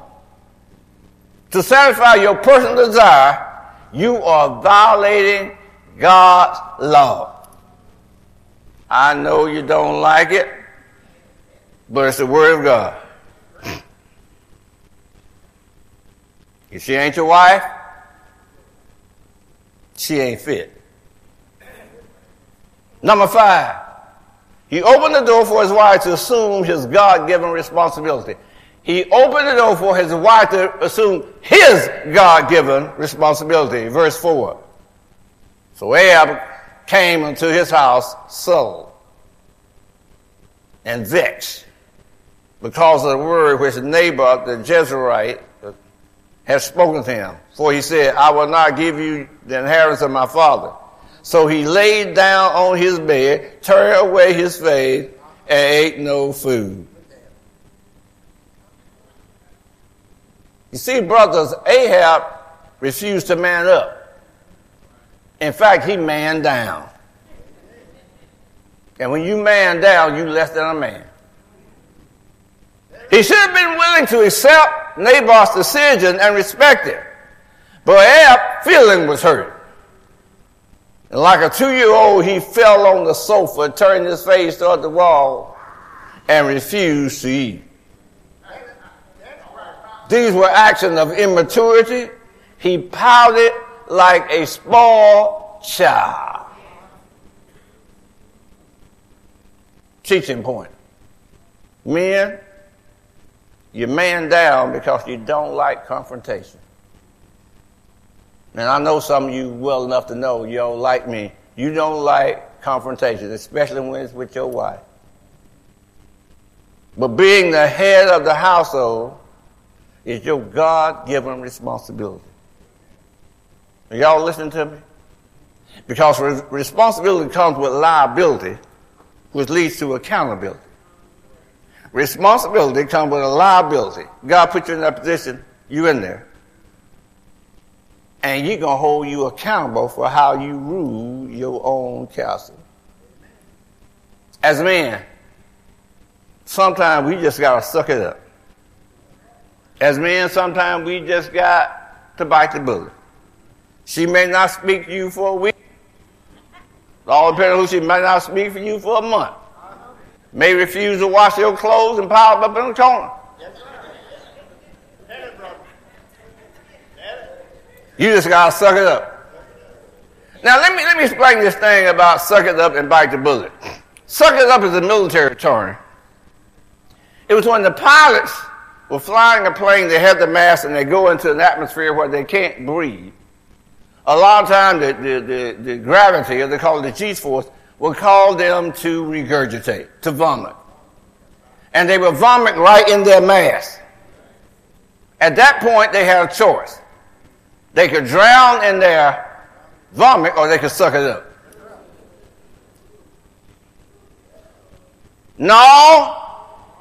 to 1.56 1.62
satisfy 1.62 2.16
your 2.16 2.34
personal 2.34 2.86
desire, 2.86 3.64
you 3.90 4.16
are 4.16 4.60
violating 4.60 5.56
God's 5.98 6.58
law. 6.82 7.48
I 8.90 9.14
know 9.14 9.46
you 9.46 9.62
don't 9.62 10.02
like 10.02 10.32
it, 10.32 10.48
but 11.88 12.08
it's 12.08 12.18
the 12.18 12.26
Word 12.26 12.58
of 12.58 12.64
God. 12.64 13.02
If 16.70 16.82
she 16.82 16.92
ain't 16.92 17.16
your 17.16 17.24
wife, 17.24 17.62
she 19.96 20.18
ain't 20.20 20.42
fit. 20.42 20.78
Number 23.00 23.26
five, 23.26 23.76
he 24.68 24.82
opened 24.82 25.14
the 25.14 25.22
door 25.22 25.46
for 25.46 25.62
his 25.62 25.72
wife 25.72 26.02
to 26.02 26.12
assume 26.12 26.64
his 26.64 26.84
God 26.84 27.26
given 27.26 27.50
responsibility. 27.50 28.34
He 28.86 29.04
opened 29.10 29.48
the 29.48 29.54
door 29.54 29.76
for 29.76 29.96
his 29.96 30.14
wife 30.14 30.50
to 30.50 30.84
assume 30.84 31.26
his 31.40 31.90
God 32.14 32.48
given 32.48 32.88
responsibility. 32.96 33.88
Verse 33.88 34.16
4. 34.16 34.62
So 35.74 35.92
Ahab 35.96 36.38
came 36.86 37.24
into 37.24 37.52
his 37.52 37.68
house 37.68 38.14
sullen 38.28 38.86
and 40.84 41.04
vexed 41.04 41.66
because 42.62 43.02
of 43.02 43.10
the 43.10 43.18
word 43.18 43.58
which 43.58 43.74
Naboth 43.74 44.46
the 44.46 44.58
Jezreelite 44.58 45.42
had 46.44 46.62
spoken 46.62 47.02
to 47.02 47.12
him. 47.12 47.34
For 47.56 47.72
he 47.72 47.82
said, 47.82 48.14
I 48.14 48.30
will 48.30 48.46
not 48.46 48.76
give 48.76 49.00
you 49.00 49.28
the 49.46 49.58
inheritance 49.58 50.02
of 50.02 50.12
my 50.12 50.26
father. 50.26 50.72
So 51.22 51.48
he 51.48 51.66
laid 51.66 52.14
down 52.14 52.52
on 52.52 52.78
his 52.78 53.00
bed, 53.00 53.64
turned 53.64 54.08
away 54.08 54.32
his 54.32 54.56
face, 54.60 55.10
and 55.48 55.58
ate 55.58 55.98
no 55.98 56.32
food. 56.32 56.86
You 60.76 60.78
see, 60.78 61.00
brothers, 61.00 61.54
Ahab 61.66 62.22
refused 62.80 63.28
to 63.28 63.36
man 63.36 63.66
up. 63.66 64.20
In 65.40 65.54
fact, 65.54 65.88
he 65.88 65.96
manned 65.96 66.42
down. 66.42 66.86
And 69.00 69.10
when 69.10 69.24
you 69.24 69.42
man 69.42 69.80
down, 69.80 70.18
you 70.18 70.28
less 70.28 70.50
than 70.50 70.66
a 70.66 70.78
man. 70.78 71.02
He 73.08 73.22
should 73.22 73.38
have 73.38 73.54
been 73.54 73.78
willing 73.78 74.06
to 74.08 74.26
accept 74.26 74.98
Naboth's 74.98 75.54
decision 75.54 76.18
and 76.20 76.34
respect 76.34 76.86
it. 76.86 77.02
But 77.86 78.06
Ahab's 78.06 78.64
feeling 78.66 79.08
was 79.08 79.22
hurt. 79.22 79.66
And 81.08 81.20
like 81.20 81.40
a 81.40 81.48
two 81.48 81.72
year 81.72 81.90
old, 81.90 82.26
he 82.26 82.38
fell 82.38 82.86
on 82.86 83.04
the 83.04 83.14
sofa, 83.14 83.72
turned 83.74 84.04
his 84.04 84.22
face 84.26 84.58
toward 84.58 84.82
the 84.82 84.90
wall, 84.90 85.56
and 86.28 86.46
refused 86.46 87.22
to 87.22 87.30
eat. 87.30 87.65
These 90.08 90.32
were 90.32 90.48
actions 90.48 90.98
of 90.98 91.12
immaturity. 91.12 92.10
He 92.58 92.78
pouted 92.78 93.52
like 93.88 94.30
a 94.30 94.46
spoiled 94.46 95.62
child. 95.62 96.46
Teaching 100.02 100.42
point. 100.42 100.70
Men, 101.84 102.38
you 103.72 103.86
man 103.86 104.28
down 104.28 104.72
because 104.72 105.06
you 105.06 105.16
don't 105.16 105.54
like 105.54 105.86
confrontation. 105.86 106.60
And 108.54 108.62
I 108.62 108.78
know 108.78 109.00
some 109.00 109.26
of 109.26 109.34
you 109.34 109.50
well 109.50 109.84
enough 109.84 110.06
to 110.06 110.14
know 110.14 110.44
you 110.44 110.56
don't 110.56 110.78
like 110.78 111.06
me. 111.06 111.32
You 111.56 111.74
don't 111.74 112.02
like 112.02 112.62
confrontation, 112.62 113.30
especially 113.32 113.80
when 113.80 114.00
it's 114.00 114.12
with 114.12 114.34
your 114.34 114.46
wife. 114.46 114.80
But 116.96 117.08
being 117.08 117.50
the 117.50 117.66
head 117.66 118.08
of 118.08 118.24
the 118.24 118.34
household 118.34 119.18
is 120.06 120.24
your 120.24 120.40
God 120.40 121.06
given 121.06 121.42
responsibility. 121.42 122.24
Are 123.90 123.96
y'all 123.98 124.24
listening 124.24 124.50
to 124.52 124.64
me? 124.64 124.78
Because 125.86 126.18
responsibility 126.50 127.30
comes 127.30 127.58
with 127.58 127.72
liability, 127.72 128.56
which 129.32 129.50
leads 129.50 129.78
to 129.80 129.96
accountability. 129.96 130.60
Responsibility 131.92 132.88
comes 132.88 133.12
with 133.12 133.20
a 133.20 133.28
liability. 133.28 134.08
God 134.26 134.46
put 134.46 134.68
you 134.68 134.74
in 134.74 134.80
that 134.80 134.96
position, 134.96 135.44
you 135.68 135.88
in 135.88 136.00
there 136.00 136.26
and 138.26 138.44
He's 138.44 138.58
going 138.58 138.72
to 138.72 138.76
hold 138.76 139.06
you 139.06 139.26
accountable 139.26 139.88
for 139.88 140.08
how 140.08 140.34
you 140.34 140.56
rule 140.58 141.30
your 141.30 141.60
own 141.64 142.08
castle. 142.08 142.58
As 144.42 144.60
men, 144.60 145.00
sometimes 146.44 147.08
we 147.08 147.22
just 147.22 147.38
got 147.38 147.60
to 147.60 147.62
suck 147.62 147.88
it 147.88 148.00
up. 148.00 148.20
As 149.80 149.98
men, 149.98 150.28
sometimes 150.30 150.86
we 150.86 151.00
just 151.00 151.32
got 151.32 152.16
to 152.16 152.24
bite 152.24 152.52
the 152.52 152.60
bullet. 152.60 152.92
She 153.84 154.06
may 154.06 154.26
not 154.26 154.50
speak 154.50 154.86
to 154.86 154.94
you 154.94 155.10
for 155.10 155.28
a 155.30 155.34
week. 155.34 155.54
All 157.06 157.32
depends 157.32 157.70
who 157.70 157.78
she 157.78 157.80
may 157.80 158.00
not 158.00 158.20
speak 158.22 158.52
for 158.52 158.58
you 158.58 158.78
for 158.78 158.98
a 158.98 159.02
month. 159.02 159.36
May 160.32 160.54
refuse 160.54 160.98
to 161.00 161.06
wash 161.06 161.38
your 161.38 161.56
clothes 161.56 161.98
and 161.98 162.08
pile 162.08 162.42
up 162.42 162.56
in 162.56 162.68
the 162.68 162.74
corner. 162.74 163.10
You 167.98 168.12
just 168.12 168.28
gotta 168.28 168.52
suck 168.52 168.76
it 168.76 168.86
up. 168.86 169.12
Now 170.42 170.60
let 170.60 170.76
me 170.76 170.84
let 170.84 170.96
me 170.96 171.04
explain 171.04 171.38
this 171.38 171.54
thing 171.54 171.88
about 171.88 172.20
suck 172.20 172.44
it 172.46 172.60
up 172.60 172.74
and 172.74 172.88
bite 172.88 173.10
the 173.10 173.18
bullet. 173.18 173.52
Suck 174.08 174.34
it 174.34 174.48
up 174.48 174.62
is 174.62 174.72
a 174.72 174.80
military 174.80 175.34
term. 175.34 175.76
It 177.28 177.34
was 177.34 177.44
when 177.44 177.64
the 177.64 177.72
pilots 177.72 178.45
were 178.88 179.00
flying 179.00 179.46
a 179.46 179.52
plane, 179.52 179.88
they 179.88 179.98
have 179.98 180.18
the 180.18 180.26
mask 180.26 180.64
and 180.64 180.74
they 180.74 180.84
go 180.84 181.10
into 181.10 181.30
an 181.30 181.40
atmosphere 181.40 181.92
where 181.92 182.08
they 182.08 182.24
can't 182.24 182.64
breathe. 182.64 183.12
A 184.06 184.16
lot 184.16 184.44
of 184.44 184.48
times 184.48 184.80
the, 184.80 184.92
the, 184.92 185.20
the, 185.20 185.62
the 185.62 185.78
gravity, 185.78 186.40
or 186.40 186.46
they 186.46 186.58
call 186.58 186.78
it 186.78 186.82
the 186.82 186.92
G-force, 186.92 187.48
will 187.78 187.94
cause 187.94 188.36
them 188.36 188.72
to 188.72 189.04
regurgitate, 189.04 189.88
to 190.02 190.12
vomit. 190.12 190.54
And 191.74 191.88
they 191.88 191.98
will 191.98 192.12
vomit 192.12 192.54
right 192.56 192.88
in 192.88 193.02
their 193.02 193.20
mask. 193.20 193.80
At 195.20 195.34
that 195.36 195.60
point, 195.60 195.92
they 195.92 196.04
had 196.04 196.30
a 196.30 196.34
choice. 196.34 196.78
They 197.74 197.88
could 197.88 198.06
drown 198.06 198.64
in 198.64 198.78
their 198.78 199.44
vomit 199.92 200.32
or 200.36 200.48
they 200.48 200.58
could 200.58 200.70
suck 200.70 200.94
it 200.94 201.02
up. 201.02 201.26
No, 205.38 206.16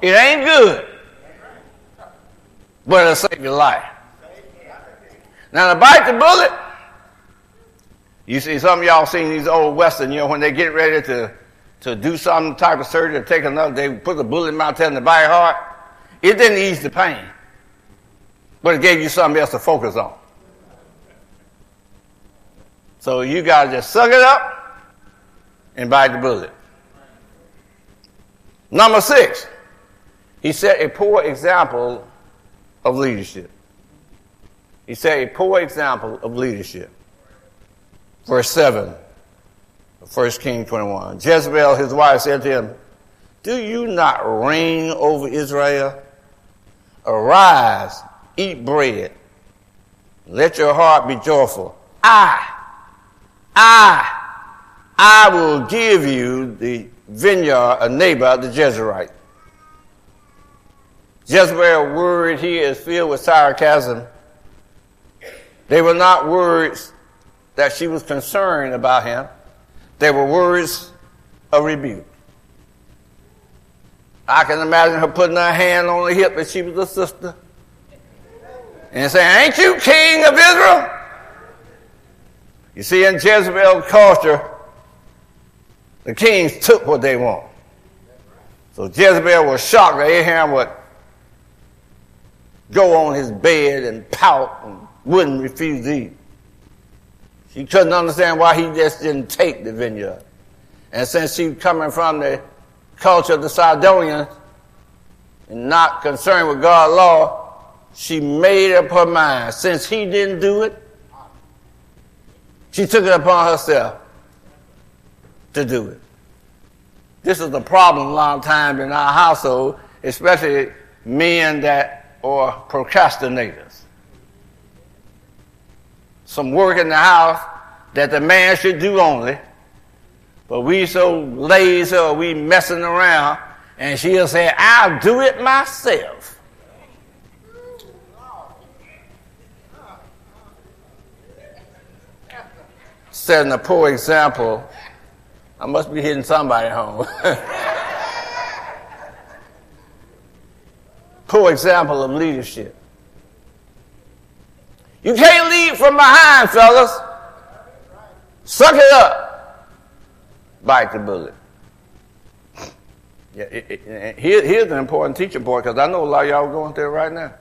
it 0.00 0.12
ain't 0.12 0.46
good. 0.46 0.95
But 2.86 3.02
it'll 3.02 3.16
save 3.16 3.42
your 3.42 3.56
life. 3.56 3.84
Now 5.52 5.72
to 5.72 5.80
bite 5.80 6.06
the 6.06 6.18
bullet, 6.18 6.52
you 8.26 8.40
see 8.40 8.58
some 8.58 8.80
of 8.80 8.84
y'all 8.84 9.06
seen 9.06 9.30
these 9.30 9.46
old 9.46 9.76
western, 9.76 10.10
you 10.10 10.18
know, 10.18 10.26
when 10.26 10.40
they 10.40 10.52
get 10.52 10.74
ready 10.74 11.04
to, 11.06 11.32
to 11.80 11.96
do 11.96 12.16
some 12.16 12.56
type 12.56 12.78
of 12.78 12.86
surgery, 12.86 13.24
take 13.24 13.44
another, 13.44 13.74
they 13.74 13.96
put 13.96 14.16
the 14.16 14.24
bullet 14.24 14.48
in 14.48 14.56
my 14.56 14.72
tail 14.72 14.88
and 14.88 14.96
the 14.96 15.00
bite 15.00 15.26
hard. 15.26 15.56
It 16.22 16.38
didn't 16.38 16.58
ease 16.58 16.82
the 16.82 16.90
pain. 16.90 17.24
But 18.62 18.76
it 18.76 18.82
gave 18.82 19.00
you 19.00 19.08
something 19.08 19.40
else 19.40 19.52
to 19.52 19.58
focus 19.58 19.96
on. 19.96 20.12
So 22.98 23.20
you 23.20 23.42
got 23.42 23.66
to 23.66 23.70
just 23.70 23.90
suck 23.90 24.08
it 24.08 24.20
up 24.20 24.82
and 25.76 25.88
bite 25.88 26.08
the 26.08 26.18
bullet. 26.18 26.50
Number 28.70 29.00
six, 29.00 29.46
he 30.42 30.50
set 30.52 30.80
a 30.80 30.88
poor 30.88 31.22
example 31.22 32.06
of 32.86 32.96
leadership. 32.96 33.50
He 34.86 34.94
set 34.94 35.18
a 35.18 35.26
poor 35.26 35.60
example 35.60 36.20
of 36.22 36.36
leadership. 36.36 36.88
Verse 38.24 38.48
7 38.50 38.94
1 40.14 40.30
King 40.32 40.64
21. 40.64 41.16
Jezebel, 41.16 41.74
his 41.74 41.92
wife, 41.92 42.20
said 42.20 42.42
to 42.42 42.48
him, 42.48 42.74
Do 43.42 43.60
you 43.60 43.88
not 43.88 44.20
reign 44.44 44.92
over 44.92 45.26
Israel? 45.26 46.00
Arise, 47.04 48.00
eat 48.36 48.64
bread. 48.64 49.12
Let 50.28 50.56
your 50.58 50.72
heart 50.72 51.08
be 51.08 51.16
joyful. 51.16 51.76
I 52.04 52.52
I, 53.56 54.44
I 54.98 55.28
will 55.30 55.66
give 55.66 56.04
you 56.04 56.54
the 56.54 56.86
vineyard 57.08 57.78
of 57.80 57.90
Naboth 57.90 58.42
the 58.42 58.48
Jezreelite. 58.48 59.10
Jezebel 61.26 61.92
word 61.94 62.38
here 62.38 62.68
is 62.68 62.78
filled 62.78 63.10
with 63.10 63.20
sarcasm. 63.20 64.04
They 65.68 65.82
were 65.82 65.94
not 65.94 66.28
words 66.28 66.92
that 67.56 67.72
she 67.72 67.88
was 67.88 68.02
concerned 68.04 68.74
about 68.74 69.04
him. 69.04 69.26
They 69.98 70.12
were 70.12 70.24
words 70.24 70.92
of 71.52 71.64
rebuke. 71.64 72.06
I 74.28 74.44
can 74.44 74.60
imagine 74.60 75.00
her 75.00 75.08
putting 75.08 75.36
her 75.36 75.52
hand 75.52 75.88
on 75.88 76.08
the 76.08 76.14
hip 76.14 76.36
if 76.36 76.50
she 76.50 76.62
was 76.62 76.76
a 76.76 76.86
sister 76.86 77.34
and 78.92 79.10
saying, 79.10 79.46
Ain't 79.46 79.58
you 79.58 79.76
king 79.80 80.24
of 80.24 80.34
Israel? 80.34 80.92
You 82.74 82.82
see, 82.82 83.04
in 83.04 83.14
Jezebel 83.14 83.82
culture, 83.82 84.50
the 86.04 86.14
kings 86.14 86.58
took 86.58 86.86
what 86.86 87.00
they 87.00 87.16
want. 87.16 87.46
So 88.74 88.84
Jezebel 88.84 89.46
was 89.46 89.66
shocked 89.66 89.96
that 89.96 90.08
Ahab 90.08 90.52
would 90.52 90.68
go 92.72 92.96
on 92.96 93.14
his 93.14 93.30
bed 93.30 93.84
and 93.84 94.08
pout 94.10 94.60
and 94.64 94.78
wouldn't 95.04 95.40
refuse 95.40 95.84
to 95.84 95.92
eat. 95.92 96.12
She 97.52 97.64
couldn't 97.64 97.92
understand 97.92 98.38
why 98.38 98.54
he 98.54 98.62
just 98.76 99.00
didn't 99.00 99.28
take 99.30 99.64
the 99.64 99.72
vineyard. 99.72 100.22
And 100.92 101.06
since 101.06 101.34
she 101.34 101.48
was 101.48 101.58
coming 101.58 101.90
from 101.90 102.20
the 102.20 102.42
culture 102.96 103.34
of 103.34 103.42
the 103.42 103.48
Sidonians 103.48 104.28
and 105.48 105.68
not 105.68 106.02
concerned 106.02 106.48
with 106.48 106.60
God's 106.60 106.94
law, 106.94 107.46
she 107.94 108.20
made 108.20 108.74
up 108.74 108.90
her 108.90 109.06
mind. 109.06 109.54
Since 109.54 109.88
he 109.88 110.04
didn't 110.04 110.40
do 110.40 110.62
it, 110.62 110.82
she 112.72 112.86
took 112.86 113.04
it 113.04 113.12
upon 113.12 113.46
herself 113.46 114.00
to 115.54 115.64
do 115.64 115.88
it. 115.88 116.00
This 117.22 117.40
is 117.40 117.52
a 117.54 117.60
problem 117.60 118.08
a 118.08 118.12
long 118.12 118.42
time 118.42 118.80
in 118.80 118.92
our 118.92 119.12
household, 119.12 119.80
especially 120.04 120.72
men 121.06 121.62
that 121.62 121.95
are 122.22 122.64
procrastinators. 122.68 123.82
Some 126.24 126.52
work 126.52 126.78
in 126.78 126.88
the 126.88 126.96
house 126.96 127.40
that 127.94 128.10
the 128.10 128.20
man 128.20 128.56
should 128.56 128.78
do 128.78 129.00
only, 129.00 129.38
but 130.48 130.62
we 130.62 130.86
so 130.86 131.20
lazy 131.22 131.96
or 131.96 132.14
we 132.14 132.34
messing 132.34 132.82
around, 132.82 133.38
and 133.78 133.98
she'll 133.98 134.28
say, 134.28 134.52
I'll 134.56 134.98
do 135.00 135.20
it 135.20 135.40
myself. 135.40 136.38
Setting 143.10 143.52
a 143.52 143.58
poor 143.58 143.90
example. 143.90 144.68
I 145.58 145.66
must 145.66 145.92
be 145.92 146.02
hitting 146.02 146.22
somebody 146.22 146.68
home. 146.68 147.06
poor 151.26 151.50
example 151.50 152.02
of 152.02 152.10
leadership. 152.10 152.74
You 155.02 155.14
can't 155.14 155.50
lead 155.50 155.78
from 155.78 155.96
behind, 155.96 156.50
fellas. 156.50 156.98
Suck 158.44 158.74
it 158.74 158.92
up. 158.92 159.68
Bite 160.64 160.92
the 160.92 160.98
bullet. 160.98 161.34
Yeah, 163.36 163.44
it, 163.44 163.82
it, 163.86 164.18
here, 164.18 164.44
here's 164.44 164.70
an 164.70 164.78
important 164.78 165.16
teacher 165.16 165.40
point 165.40 165.64
because 165.64 165.78
I 165.78 165.86
know 165.86 166.04
a 166.04 166.06
lot 166.06 166.24
of 166.24 166.30
y'all 166.30 166.50
going 166.50 166.72
through 166.72 166.88
right 166.88 167.12
now. 167.12 167.34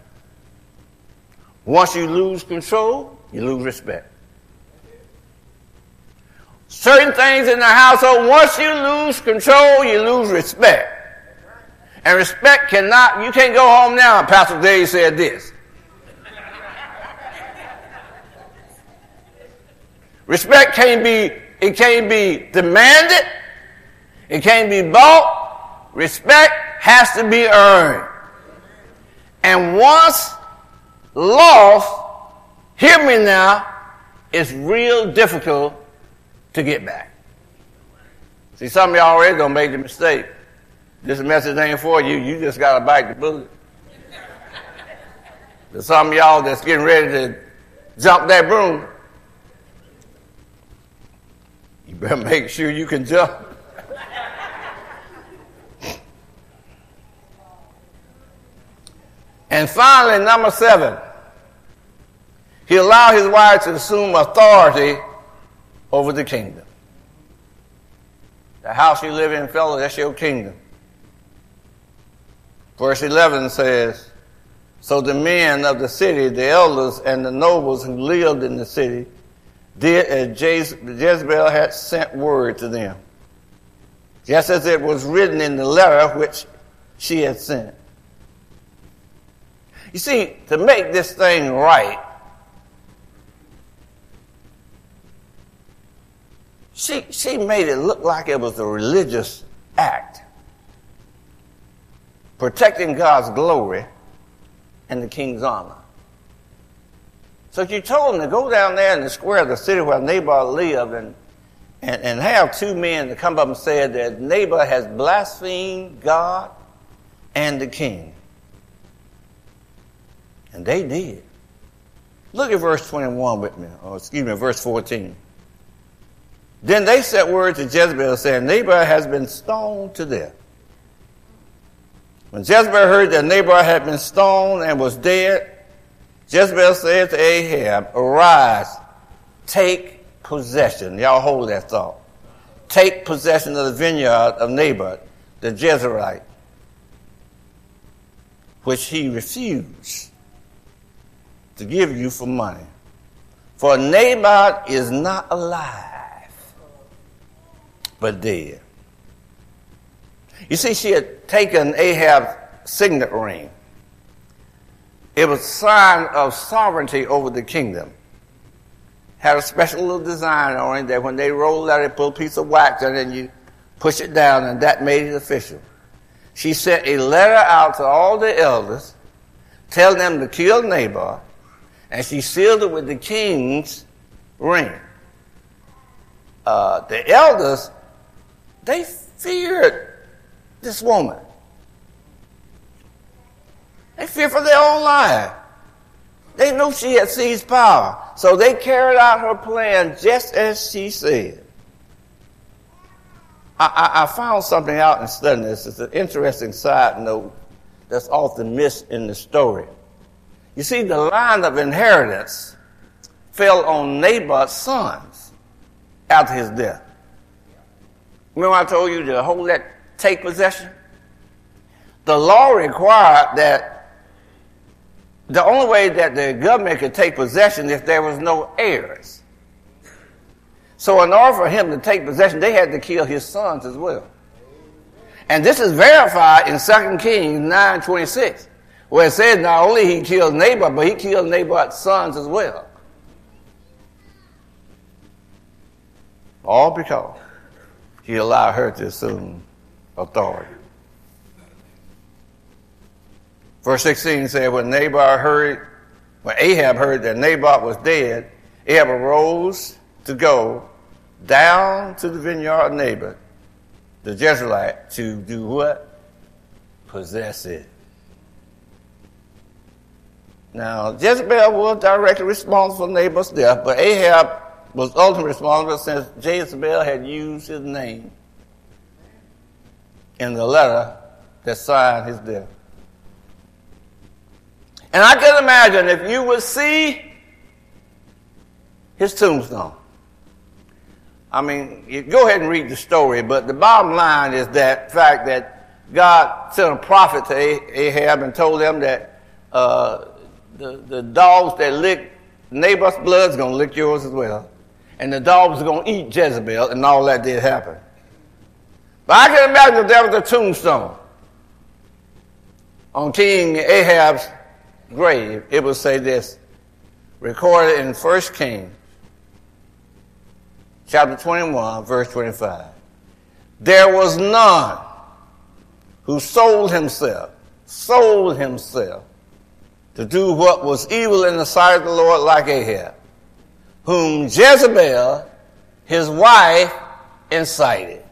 Once 1.63 1.95
you 1.95 2.05
lose 2.07 2.43
control, 2.43 3.17
you 3.31 3.43
lose 3.43 3.63
respect. 3.63 4.11
Certain 6.67 7.13
things 7.13 7.47
in 7.47 7.59
the 7.59 7.65
household, 7.65 8.27
once 8.27 8.59
you 8.59 8.71
lose 8.73 9.21
control, 9.21 9.85
you 9.85 10.01
lose 10.01 10.29
respect. 10.29 10.94
And 12.05 12.17
respect 12.17 12.69
cannot, 12.69 13.25
you 13.25 13.31
can't 13.31 13.55
go 13.55 13.67
home 13.67 13.95
now. 13.95 14.23
Pastor 14.23 14.61
Dave 14.61 14.87
said 14.87 15.17
this. 15.17 15.51
Respect 20.27 20.75
can't 20.75 21.03
be, 21.03 21.31
it 21.61 21.75
can't 21.75 22.07
be 22.07 22.47
demanded. 22.51 23.27
It 24.29 24.41
can't 24.43 24.69
be 24.69 24.83
bought. 24.83 25.89
Respect 25.93 26.53
has 26.79 27.11
to 27.13 27.27
be 27.27 27.47
earned. 27.47 28.07
And 29.43 29.77
once 29.77 30.31
lost, 31.15 31.87
hear 32.75 32.99
me 33.05 33.23
now, 33.23 33.65
it's 34.31 34.51
real 34.51 35.11
difficult 35.11 35.73
to 36.53 36.61
get 36.63 36.85
back. 36.85 37.11
See, 38.55 38.67
some 38.67 38.91
of 38.91 38.95
y'all 38.95 39.15
already 39.15 39.37
gonna 39.37 39.53
make 39.53 39.71
the 39.71 39.77
mistake. 39.77 40.25
This 41.05 41.19
message 41.19 41.55
ain't 41.57 41.79
for 41.79 42.01
you. 42.01 42.17
You 42.17 42.39
just 42.39 42.57
gotta 42.57 42.83
bite 42.83 43.09
the 43.09 43.13
bullet. 43.13 43.47
There's 45.71 45.85
some 45.85 46.07
of 46.07 46.13
y'all 46.13 46.41
that's 46.41 46.65
getting 46.65 46.83
ready 46.83 47.07
to 47.09 47.39
jump 47.99 48.27
that 48.27 48.47
broom. 48.47 48.87
You 51.87 51.95
better 51.95 52.17
make 52.17 52.49
sure 52.49 52.71
you 52.71 52.87
can 52.87 53.05
jump. 53.05 53.31
and 59.51 59.69
finally, 59.69 60.25
number 60.25 60.49
seven, 60.49 60.97
he 62.65 62.77
allowed 62.77 63.13
his 63.13 63.27
wife 63.27 63.61
to 63.65 63.75
assume 63.75 64.15
authority 64.15 64.99
over 65.91 66.11
the 66.11 66.23
kingdom. 66.23 66.65
The 68.63 68.73
house 68.73 69.03
you 69.03 69.11
live 69.11 69.33
in, 69.33 69.47
fellow, 69.49 69.77
that's 69.77 69.95
your 69.95 70.11
kingdom. 70.11 70.55
Verse 72.77 73.01
11 73.01 73.49
says, 73.49 74.11
So 74.81 75.01
the 75.01 75.13
men 75.13 75.65
of 75.65 75.79
the 75.79 75.87
city, 75.87 76.29
the 76.29 76.47
elders 76.47 76.99
and 76.99 77.25
the 77.25 77.31
nobles 77.31 77.85
who 77.85 77.97
lived 77.99 78.43
in 78.43 78.57
the 78.57 78.65
city, 78.65 79.07
did 79.77 80.05
as 80.05 80.41
Jezebel 80.41 81.49
had 81.49 81.73
sent 81.73 82.15
word 82.15 82.57
to 82.59 82.69
them, 82.69 82.97
just 84.25 84.49
as 84.49 84.65
it 84.65 84.81
was 84.81 85.03
written 85.05 85.41
in 85.41 85.55
the 85.55 85.65
letter 85.65 86.17
which 86.17 86.45
she 86.97 87.21
had 87.21 87.39
sent. 87.39 87.75
You 89.91 89.99
see, 89.99 90.35
to 90.47 90.57
make 90.57 90.91
this 90.91 91.13
thing 91.13 91.53
right, 91.53 92.03
she, 96.73 97.05
she 97.09 97.37
made 97.37 97.69
it 97.69 97.77
look 97.77 98.03
like 98.03 98.27
it 98.27 98.39
was 98.39 98.59
a 98.59 98.65
religious 98.65 99.45
act, 99.77 100.21
protecting 102.37 102.95
God's 102.95 103.29
glory 103.31 103.85
and 104.89 105.01
the 105.01 105.07
king's 105.07 105.43
honor. 105.43 105.75
So 107.51 107.65
she 107.65 107.79
told 107.79 108.15
him 108.15 108.21
to 108.21 108.27
go 108.27 108.49
down 108.49 108.75
there 108.75 108.97
in 108.97 109.03
the 109.03 109.09
square 109.09 109.41
of 109.41 109.47
the 109.47 109.55
city 109.55 109.79
where 109.79 109.99
Naboth 109.99 110.53
lived 110.53 110.93
and, 110.93 111.15
and, 111.81 112.01
and 112.01 112.19
have 112.19 112.57
two 112.57 112.75
men 112.75 113.07
to 113.07 113.15
come 113.15 113.39
up 113.39 113.47
and 113.47 113.55
say 113.55 113.87
that 113.87 114.19
Naboth 114.19 114.67
has 114.67 114.85
blasphemed 114.87 116.01
God 116.01 116.51
and 117.33 117.61
the 117.61 117.67
king. 117.67 118.13
And 120.51 120.65
they 120.65 120.85
did. 120.85 121.23
Look 122.33 122.51
at 122.51 122.59
verse 122.59 122.89
21 122.89 123.39
with 123.39 123.57
me, 123.57 123.69
or 123.81 123.95
excuse 123.95 124.25
me, 124.25 124.33
verse 124.33 124.61
14. 124.61 125.15
Then 126.61 126.83
they 126.83 127.01
sent 127.01 127.29
word 127.29 127.55
to 127.55 127.63
Jezebel 127.63 128.17
saying, 128.17 128.45
Naboth 128.45 128.85
has 128.85 129.07
been 129.07 129.27
stoned 129.27 129.95
to 129.95 130.05
death. 130.05 130.33
When 132.31 132.41
Jezebel 132.41 132.71
heard 132.71 133.11
that 133.11 133.25
Naboth 133.25 133.65
had 133.65 133.85
been 133.85 133.97
stoned 133.97 134.63
and 134.63 134.79
was 134.79 134.97
dead, 134.97 135.51
Jezebel 136.29 136.73
said 136.73 137.09
to 137.11 137.19
Ahab, 137.19 137.95
Arise, 137.95 138.75
take 139.45 140.23
possession. 140.23 140.97
Y'all 140.97 141.21
hold 141.21 141.49
that 141.49 141.69
thought. 141.69 141.97
Take 142.67 143.05
possession 143.05 143.55
of 143.55 143.65
the 143.67 143.73
vineyard 143.73 144.35
of 144.39 144.49
Naboth, 144.49 144.99
the 145.39 145.51
Jezreelite, 145.51 146.23
which 148.63 148.85
he 148.85 149.09
refused 149.09 150.09
to 151.57 151.65
give 151.65 151.95
you 151.95 152.09
for 152.09 152.27
money. 152.27 152.65
For 153.57 153.77
Naboth 153.77 154.69
is 154.69 154.91
not 154.91 155.27
alive, 155.29 156.31
but 157.99 158.19
dead. 158.19 158.59
You 160.49 160.57
see, 160.57 160.73
she 160.73 160.91
had 160.91 161.27
taken 161.27 161.73
Ahab's 161.75 162.35
signet 162.65 163.11
ring 163.11 163.49
it 165.15 165.27
was 165.29 165.39
a 165.39 165.43
sign 165.43 166.07
of 166.07 166.33
sovereignty 166.33 167.07
over 167.07 167.29
the 167.29 167.41
kingdom. 167.41 167.93
Had 169.17 169.37
a 169.37 169.41
special 169.41 169.81
little 169.81 170.03
design 170.03 170.57
on 170.57 170.77
it 170.77 170.87
that 170.87 171.01
when 171.01 171.15
they 171.15 171.31
rolled 171.31 171.69
out, 171.69 171.81
it 171.81 171.95
put 171.95 172.07
a 172.07 172.11
piece 172.11 172.37
of 172.37 172.49
wax 172.49 172.83
and 172.83 172.95
then 172.95 173.11
you 173.11 173.31
push 173.79 174.01
it 174.01 174.13
down 174.13 174.43
and 174.43 174.61
that 174.61 174.83
made 174.83 175.03
it 175.03 175.15
official. 175.15 175.61
She 176.33 176.53
sent 176.53 176.85
a 176.85 176.97
letter 176.97 177.33
out 177.33 177.75
to 177.75 177.83
all 177.83 178.17
the 178.17 178.37
elders 178.37 178.93
telling 179.71 179.97
them 179.97 180.19
to 180.19 180.27
kill 180.27 180.61
Naboth 180.61 181.21
and 181.91 182.05
she 182.05 182.19
sealed 182.19 182.61
it 182.61 182.71
with 182.71 182.87
the 182.87 182.95
king's 182.95 183.85
ring. 184.37 184.71
uh, 186.45 186.81
the 186.81 187.09
elders, 187.09 187.71
they 188.63 188.83
feared 188.83 189.94
this 190.65 190.81
woman. 190.81 191.17
They 193.95 194.07
feared 194.07 194.31
for 194.31 194.43
their 194.43 194.59
own 194.59 194.83
life. 194.83 195.31
They 196.35 196.51
knew 196.51 196.73
she 196.73 196.95
had 196.95 197.07
seized 197.07 197.47
power. 197.47 198.11
So 198.17 198.35
they 198.35 198.55
carried 198.55 198.97
out 198.97 199.21
her 199.21 199.35
plan 199.35 199.95
just 200.01 200.33
as 200.33 200.69
she 200.69 200.89
said. 200.89 201.45
I, 203.57 203.65
I, 203.67 204.03
I 204.03 204.05
found 204.07 204.43
something 204.43 204.75
out 204.75 205.01
in 205.01 205.07
studying 205.07 205.47
this. 205.47 205.65
It's 205.65 205.79
an 205.79 205.91
interesting 205.93 206.51
side 206.51 207.01
note 207.01 207.33
that's 207.87 208.09
often 208.09 208.53
missed 208.53 208.89
in 208.89 209.07
the 209.07 209.15
story. 209.15 209.65
You 210.57 210.63
see, 210.63 210.83
the 210.83 210.97
line 210.97 211.45
of 211.45 211.57
inheritance 211.57 212.57
fell 213.31 213.63
on 213.65 214.01
Naboth's 214.01 214.53
sons 214.53 215.31
after 216.09 216.33
his 216.33 216.49
death. 216.49 216.81
Remember 218.35 218.55
I 218.55 218.65
told 218.65 218.91
you 218.91 219.03
to 219.05 219.23
hold 219.23 219.47
that, 219.47 219.65
take 219.97 220.21
possession? 220.21 220.69
The 222.05 222.17
law 222.17 222.51
required 222.51 223.37
that 223.37 223.75
the 225.27 225.43
only 225.43 225.67
way 225.67 225.89
that 225.89 226.13
the 226.13 226.33
government 226.33 226.79
could 226.79 226.93
take 226.93 227.15
possession 227.15 227.69
if 227.69 227.85
there 227.85 228.01
was 228.01 228.19
no 228.19 228.51
heirs. 228.57 229.23
So 230.77 231.01
in 231.03 231.13
order 231.13 231.35
for 231.35 231.49
him 231.49 231.71
to 231.71 231.77
take 231.77 232.05
possession, 232.05 232.39
they 232.39 232.53
had 232.53 232.71
to 232.71 232.79
kill 232.79 233.05
his 233.05 233.25
sons 233.25 233.65
as 233.65 233.75
well. 233.75 234.07
And 235.29 235.43
this 235.43 235.59
is 235.59 235.71
verified 235.71 236.47
in 236.47 236.59
2 236.59 236.97
Kings 236.99 237.39
9.26, 237.39 238.47
where 238.89 239.07
it 239.07 239.11
says 239.11 239.39
not 239.39 239.67
only 239.67 239.87
he 239.87 240.01
killed 240.01 240.35
Naboth, 240.35 240.75
but 240.75 240.87
he 240.87 240.93
killed 240.93 241.27
Naboth's 241.27 241.79
sons 241.79 242.15
as 242.15 242.27
well. 242.27 242.67
All 246.43 246.69
because 246.69 247.17
he 248.03 248.17
allowed 248.17 248.51
her 248.51 248.69
to 248.69 248.85
assume 248.85 249.41
authority. 249.97 250.53
Verse 253.63 253.81
16 253.83 254.27
said, 254.27 254.47
when 254.49 254.69
Naboth 254.69 255.19
heard, 255.19 255.67
when 256.21 256.35
Ahab 256.37 256.75
heard 256.75 257.01
that 257.03 257.17
Naboth 257.17 257.63
was 257.63 257.77
dead, 257.77 258.29
Ahab 258.67 258.89
arose 258.89 259.77
to 260.05 260.13
go 260.13 260.69
down 261.25 261.95
to 261.95 262.09
the 262.09 262.19
vineyard 262.19 262.67
of 262.67 262.73
Naboth, 262.73 263.17
the 264.03 264.13
Jezreelite, 264.13 264.93
to 264.93 265.15
do 265.21 265.47
what? 265.47 265.99
Possess 266.87 267.45
it. 267.47 267.67
Now, 270.53 270.91
Jezebel 270.91 271.51
was 271.51 271.79
directly 271.81 272.25
responsible 272.25 272.87
for 272.87 272.93
Naboth's 272.93 273.31
death, 273.31 273.63
but 273.65 273.79
Ahab 273.79 274.41
was 274.73 274.95
ultimately 274.95 275.29
responsible 275.29 275.77
since 275.77 276.07
Jezebel 276.23 276.81
had 276.81 277.05
used 277.05 277.47
his 277.47 277.61
name 277.61 278.11
in 280.19 280.33
the 280.33 280.45
letter 280.45 280.97
that 281.43 281.57
signed 281.57 282.07
his 282.07 282.19
death. 282.19 282.47
And 284.93 285.03
I 285.03 285.15
can 285.15 285.43
imagine 285.43 285.87
if 285.87 286.09
you 286.09 286.23
would 286.23 286.41
see 286.41 287.13
his 288.97 289.13
tombstone. 289.13 289.73
I 291.31 291.41
mean, 291.41 291.83
you 291.87 292.01
go 292.01 292.27
ahead 292.27 292.39
and 292.39 292.49
read 292.49 292.69
the 292.69 292.77
story, 292.77 293.21
but 293.21 293.45
the 293.45 293.53
bottom 293.53 293.93
line 293.93 294.33
is 294.33 294.47
that 294.49 294.91
fact 294.91 295.25
that 295.25 295.91
God 295.93 296.53
sent 296.53 296.73
a 296.73 296.77
prophet 296.77 297.25
to 297.25 297.35
Ahab 297.35 298.21
and 298.21 298.33
told 298.33 298.61
them 298.61 298.79
that 298.79 299.21
uh, 299.51 300.05
the, 300.57 300.77
the 300.77 301.01
dogs 301.01 301.57
that 301.59 301.73
lick 301.73 302.11
Naboth's 302.51 302.97
blood 302.99 303.31
is 303.31 303.35
going 303.35 303.51
to 303.51 303.57
lick 303.57 303.75
yours 303.75 304.05
as 304.05 304.11
well. 304.11 304.49
And 304.99 305.11
the 305.11 305.19
dogs 305.19 305.61
are 305.61 305.65
going 305.65 305.85
to 305.85 305.91
eat 305.91 306.15
Jezebel, 306.15 306.69
and 306.69 306.85
all 306.85 307.03
that 307.03 307.21
did 307.23 307.41
happen. 307.41 307.75
But 309.05 309.17
I 309.17 309.27
can 309.27 309.49
imagine 309.49 309.77
if 309.77 309.87
there 309.87 310.07
was 310.07 310.15
a 310.15 310.21
tombstone 310.21 310.95
on 312.93 313.11
King 313.11 313.57
Ahab's 313.57 314.27
grave, 314.93 315.43
it 315.49 315.63
would 315.63 315.75
say 315.75 315.99
this, 315.99 316.39
recorded 317.19 317.79
in 317.79 317.93
1 317.93 318.21
Kings, 318.33 318.71
chapter 320.87 321.15
21, 321.15 321.85
verse 321.85 322.11
25. 322.11 322.65
There 323.59 323.93
was 323.93 324.17
none 324.17 324.79
who 326.03 326.19
sold 326.19 326.71
himself, 326.71 327.31
sold 327.65 328.37
himself 328.37 329.03
to 329.95 330.05
do 330.05 330.33
what 330.33 330.63
was 330.63 330.89
evil 330.91 331.25
in 331.25 331.37
the 331.37 331.45
sight 331.45 331.75
of 331.75 331.83
the 331.83 331.91
Lord 331.91 332.21
like 332.21 332.47
Ahab, 332.47 332.95
whom 333.83 334.23
Jezebel, 334.23 335.29
his 335.85 336.09
wife, 336.09 336.73
incited. 337.31 338.04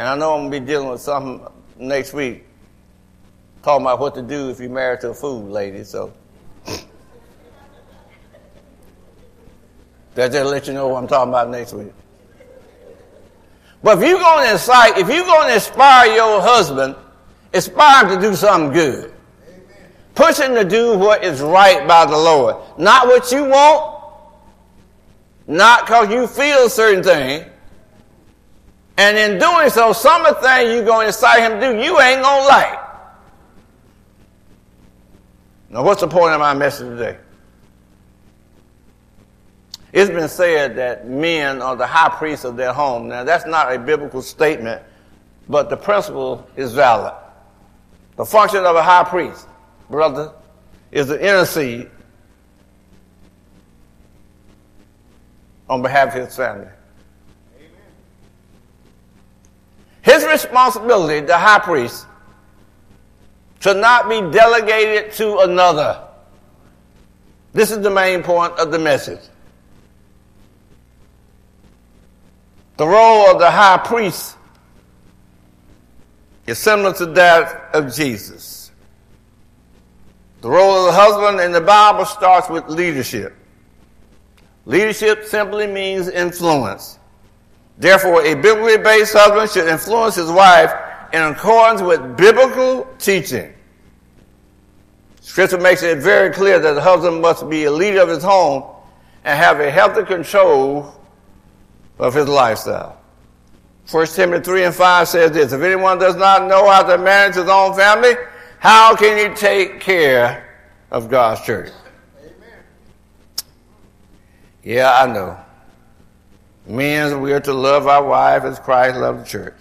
And 0.00 0.08
I 0.08 0.16
know 0.16 0.32
I'm 0.32 0.48
going 0.48 0.52
to 0.52 0.60
be 0.60 0.66
dealing 0.66 0.88
with 0.88 1.02
something 1.02 1.46
next 1.78 2.14
week 2.14 2.46
talking 3.62 3.84
about 3.84 4.00
what 4.00 4.14
to 4.14 4.22
do 4.22 4.48
if 4.48 4.58
you're 4.58 4.70
married 4.70 5.02
to 5.02 5.10
a 5.10 5.14
fool 5.14 5.42
lady. 5.42 5.84
So 5.84 6.14
that 10.14 10.32
just 10.32 10.50
let 10.50 10.66
you 10.66 10.72
know 10.72 10.88
what 10.88 11.02
I'm 11.02 11.06
talking 11.06 11.28
about 11.28 11.50
next 11.50 11.74
week. 11.74 11.92
But 13.82 13.98
if 13.98 14.08
you're 14.08 14.18
going 14.18 14.46
to 14.46 14.52
incite, 14.52 14.96
if 14.96 15.06
you're 15.06 15.26
going 15.26 15.48
to 15.48 15.54
inspire 15.56 16.14
your 16.14 16.40
husband, 16.40 16.96
inspire 17.52 18.08
him 18.08 18.18
to 18.18 18.26
do 18.26 18.34
something 18.34 18.72
good. 18.72 19.12
Push 20.14 20.38
him 20.38 20.54
to 20.54 20.64
do 20.64 20.96
what 20.96 21.22
is 21.22 21.42
right 21.42 21.86
by 21.86 22.06
the 22.06 22.16
Lord. 22.16 22.56
Not 22.78 23.06
what 23.06 23.30
you 23.30 23.44
want, 23.44 24.02
not 25.46 25.84
because 25.84 26.08
you 26.08 26.26
feel 26.26 26.70
certain 26.70 27.02
thing. 27.02 27.50
And 29.00 29.16
in 29.16 29.38
doing 29.38 29.70
so, 29.70 29.94
some 29.94 30.26
of 30.26 30.34
the 30.34 30.42
things 30.42 30.74
you're 30.74 30.84
going 30.84 31.04
to 31.04 31.06
incite 31.06 31.40
him 31.40 31.58
to 31.58 31.72
do, 31.72 31.82
you 31.82 31.98
ain't 31.98 32.22
going 32.22 32.42
to 32.42 32.48
like. 32.48 32.78
Now, 35.70 35.84
what's 35.84 36.02
the 36.02 36.06
point 36.06 36.34
of 36.34 36.40
my 36.40 36.52
message 36.52 36.86
today? 36.86 37.16
It's 39.94 40.10
been 40.10 40.28
said 40.28 40.76
that 40.76 41.08
men 41.08 41.62
are 41.62 41.76
the 41.76 41.86
high 41.86 42.10
priests 42.10 42.44
of 42.44 42.58
their 42.58 42.74
home. 42.74 43.08
Now, 43.08 43.24
that's 43.24 43.46
not 43.46 43.74
a 43.74 43.78
biblical 43.78 44.20
statement, 44.20 44.82
but 45.48 45.70
the 45.70 45.78
principle 45.78 46.46
is 46.54 46.74
valid. 46.74 47.14
The 48.16 48.26
function 48.26 48.66
of 48.66 48.76
a 48.76 48.82
high 48.82 49.04
priest, 49.04 49.48
brother, 49.88 50.30
is 50.92 51.06
to 51.06 51.18
intercede 51.18 51.88
on 55.70 55.80
behalf 55.80 56.14
of 56.14 56.26
his 56.26 56.36
family. 56.36 56.68
His 60.02 60.24
responsibility, 60.24 61.26
the 61.26 61.36
high 61.36 61.58
priest, 61.58 62.06
to 63.60 63.74
not 63.74 64.08
be 64.08 64.20
delegated 64.30 65.12
to 65.14 65.40
another. 65.40 66.06
This 67.52 67.70
is 67.70 67.80
the 67.80 67.90
main 67.90 68.22
point 68.22 68.54
of 68.58 68.70
the 68.70 68.78
message. 68.78 69.20
The 72.76 72.86
role 72.86 73.30
of 73.30 73.38
the 73.38 73.50
high 73.50 73.76
priest 73.76 74.36
is 76.46 76.58
similar 76.58 76.94
to 76.94 77.06
that 77.06 77.74
of 77.74 77.94
Jesus. 77.94 78.70
The 80.40 80.48
role 80.48 80.86
of 80.86 80.86
the 80.86 80.98
husband 80.98 81.40
in 81.40 81.52
the 81.52 81.60
Bible 81.60 82.06
starts 82.06 82.48
with 82.48 82.66
leadership. 82.68 83.36
Leadership 84.64 85.24
simply 85.24 85.66
means 85.66 86.08
influence. 86.08 86.99
Therefore, 87.80 88.22
a 88.22 88.34
biblically 88.34 88.76
based 88.76 89.14
husband 89.14 89.50
should 89.50 89.66
influence 89.66 90.14
his 90.14 90.30
wife 90.30 90.70
in 91.14 91.22
accordance 91.22 91.80
with 91.80 92.14
biblical 92.14 92.86
teaching. 92.98 93.54
Scripture 95.22 95.58
makes 95.58 95.82
it 95.82 95.98
very 95.98 96.30
clear 96.30 96.58
that 96.58 96.74
the 96.74 96.80
husband 96.80 97.22
must 97.22 97.48
be 97.48 97.64
a 97.64 97.70
leader 97.70 98.02
of 98.02 98.10
his 98.10 98.22
home 98.22 98.64
and 99.24 99.38
have 99.38 99.60
a 99.60 99.70
healthy 99.70 100.04
control 100.04 100.94
of 101.98 102.12
his 102.12 102.28
lifestyle. 102.28 103.00
1 103.90 104.06
Timothy 104.08 104.44
3 104.44 104.64
and 104.64 104.74
5 104.74 105.08
says 105.08 105.30
this 105.32 105.52
If 105.54 105.62
anyone 105.62 105.98
does 105.98 106.16
not 106.16 106.46
know 106.46 106.68
how 106.68 106.82
to 106.82 106.98
manage 106.98 107.36
his 107.36 107.48
own 107.48 107.74
family, 107.74 108.12
how 108.58 108.94
can 108.94 109.16
he 109.16 109.34
take 109.34 109.80
care 109.80 110.66
of 110.90 111.08
God's 111.08 111.40
church? 111.46 111.70
Amen. 112.20 112.58
Yeah, 114.62 114.92
I 114.92 115.06
know. 115.10 115.38
Men, 116.70 117.20
we 117.20 117.32
are 117.32 117.40
to 117.40 117.52
love 117.52 117.88
our 117.88 118.04
wife 118.04 118.44
as 118.44 118.60
Christ 118.60 118.96
loved 118.96 119.24
the 119.24 119.28
church. 119.28 119.56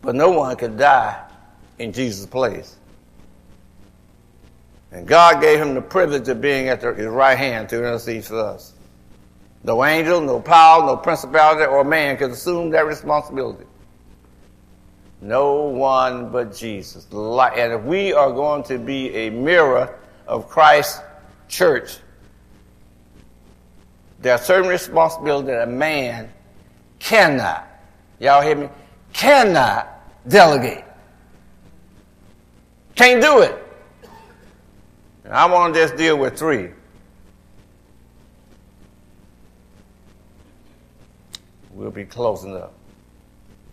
But 0.00 0.14
no 0.14 0.30
one 0.30 0.56
could 0.56 0.78
die 0.78 1.20
in 1.78 1.92
Jesus' 1.92 2.24
place. 2.24 2.76
And 4.92 5.08
God 5.08 5.40
gave 5.40 5.58
him 5.58 5.74
the 5.74 5.82
privilege 5.82 6.28
of 6.28 6.40
being 6.40 6.68
at 6.68 6.82
his 6.82 7.06
right 7.06 7.36
hand 7.36 7.68
to 7.70 7.78
intercede 7.78 8.24
for 8.24 8.38
us. 8.38 8.74
No 9.64 9.84
angel, 9.84 10.20
no 10.20 10.40
power, 10.40 10.86
no 10.86 10.96
principality, 10.96 11.64
or 11.64 11.82
man 11.82 12.16
could 12.16 12.30
assume 12.30 12.70
that 12.70 12.86
responsibility. 12.86 13.64
No 15.20 15.64
one 15.64 16.30
but 16.30 16.54
Jesus. 16.54 17.06
And 17.12 17.72
if 17.72 17.82
we 17.82 18.12
are 18.12 18.32
going 18.32 18.62
to 18.64 18.78
be 18.78 19.10
a 19.14 19.30
mirror 19.30 19.98
of 20.28 20.48
Christ's 20.48 21.00
church, 21.48 21.98
There 24.20 24.34
are 24.34 24.38
certain 24.38 24.68
responsibilities 24.68 25.46
that 25.46 25.62
a 25.62 25.70
man 25.70 26.30
cannot, 26.98 27.66
y'all 28.18 28.42
hear 28.42 28.56
me, 28.56 28.68
cannot 29.12 29.88
delegate. 30.28 30.84
Can't 32.94 33.22
do 33.22 33.40
it. 33.40 33.56
And 35.24 35.32
I 35.32 35.46
want 35.46 35.72
to 35.72 35.80
just 35.80 35.96
deal 35.96 36.18
with 36.18 36.38
three. 36.38 36.70
We'll 41.72 41.90
be 41.90 42.04
closing 42.04 42.54
up. 42.54 42.74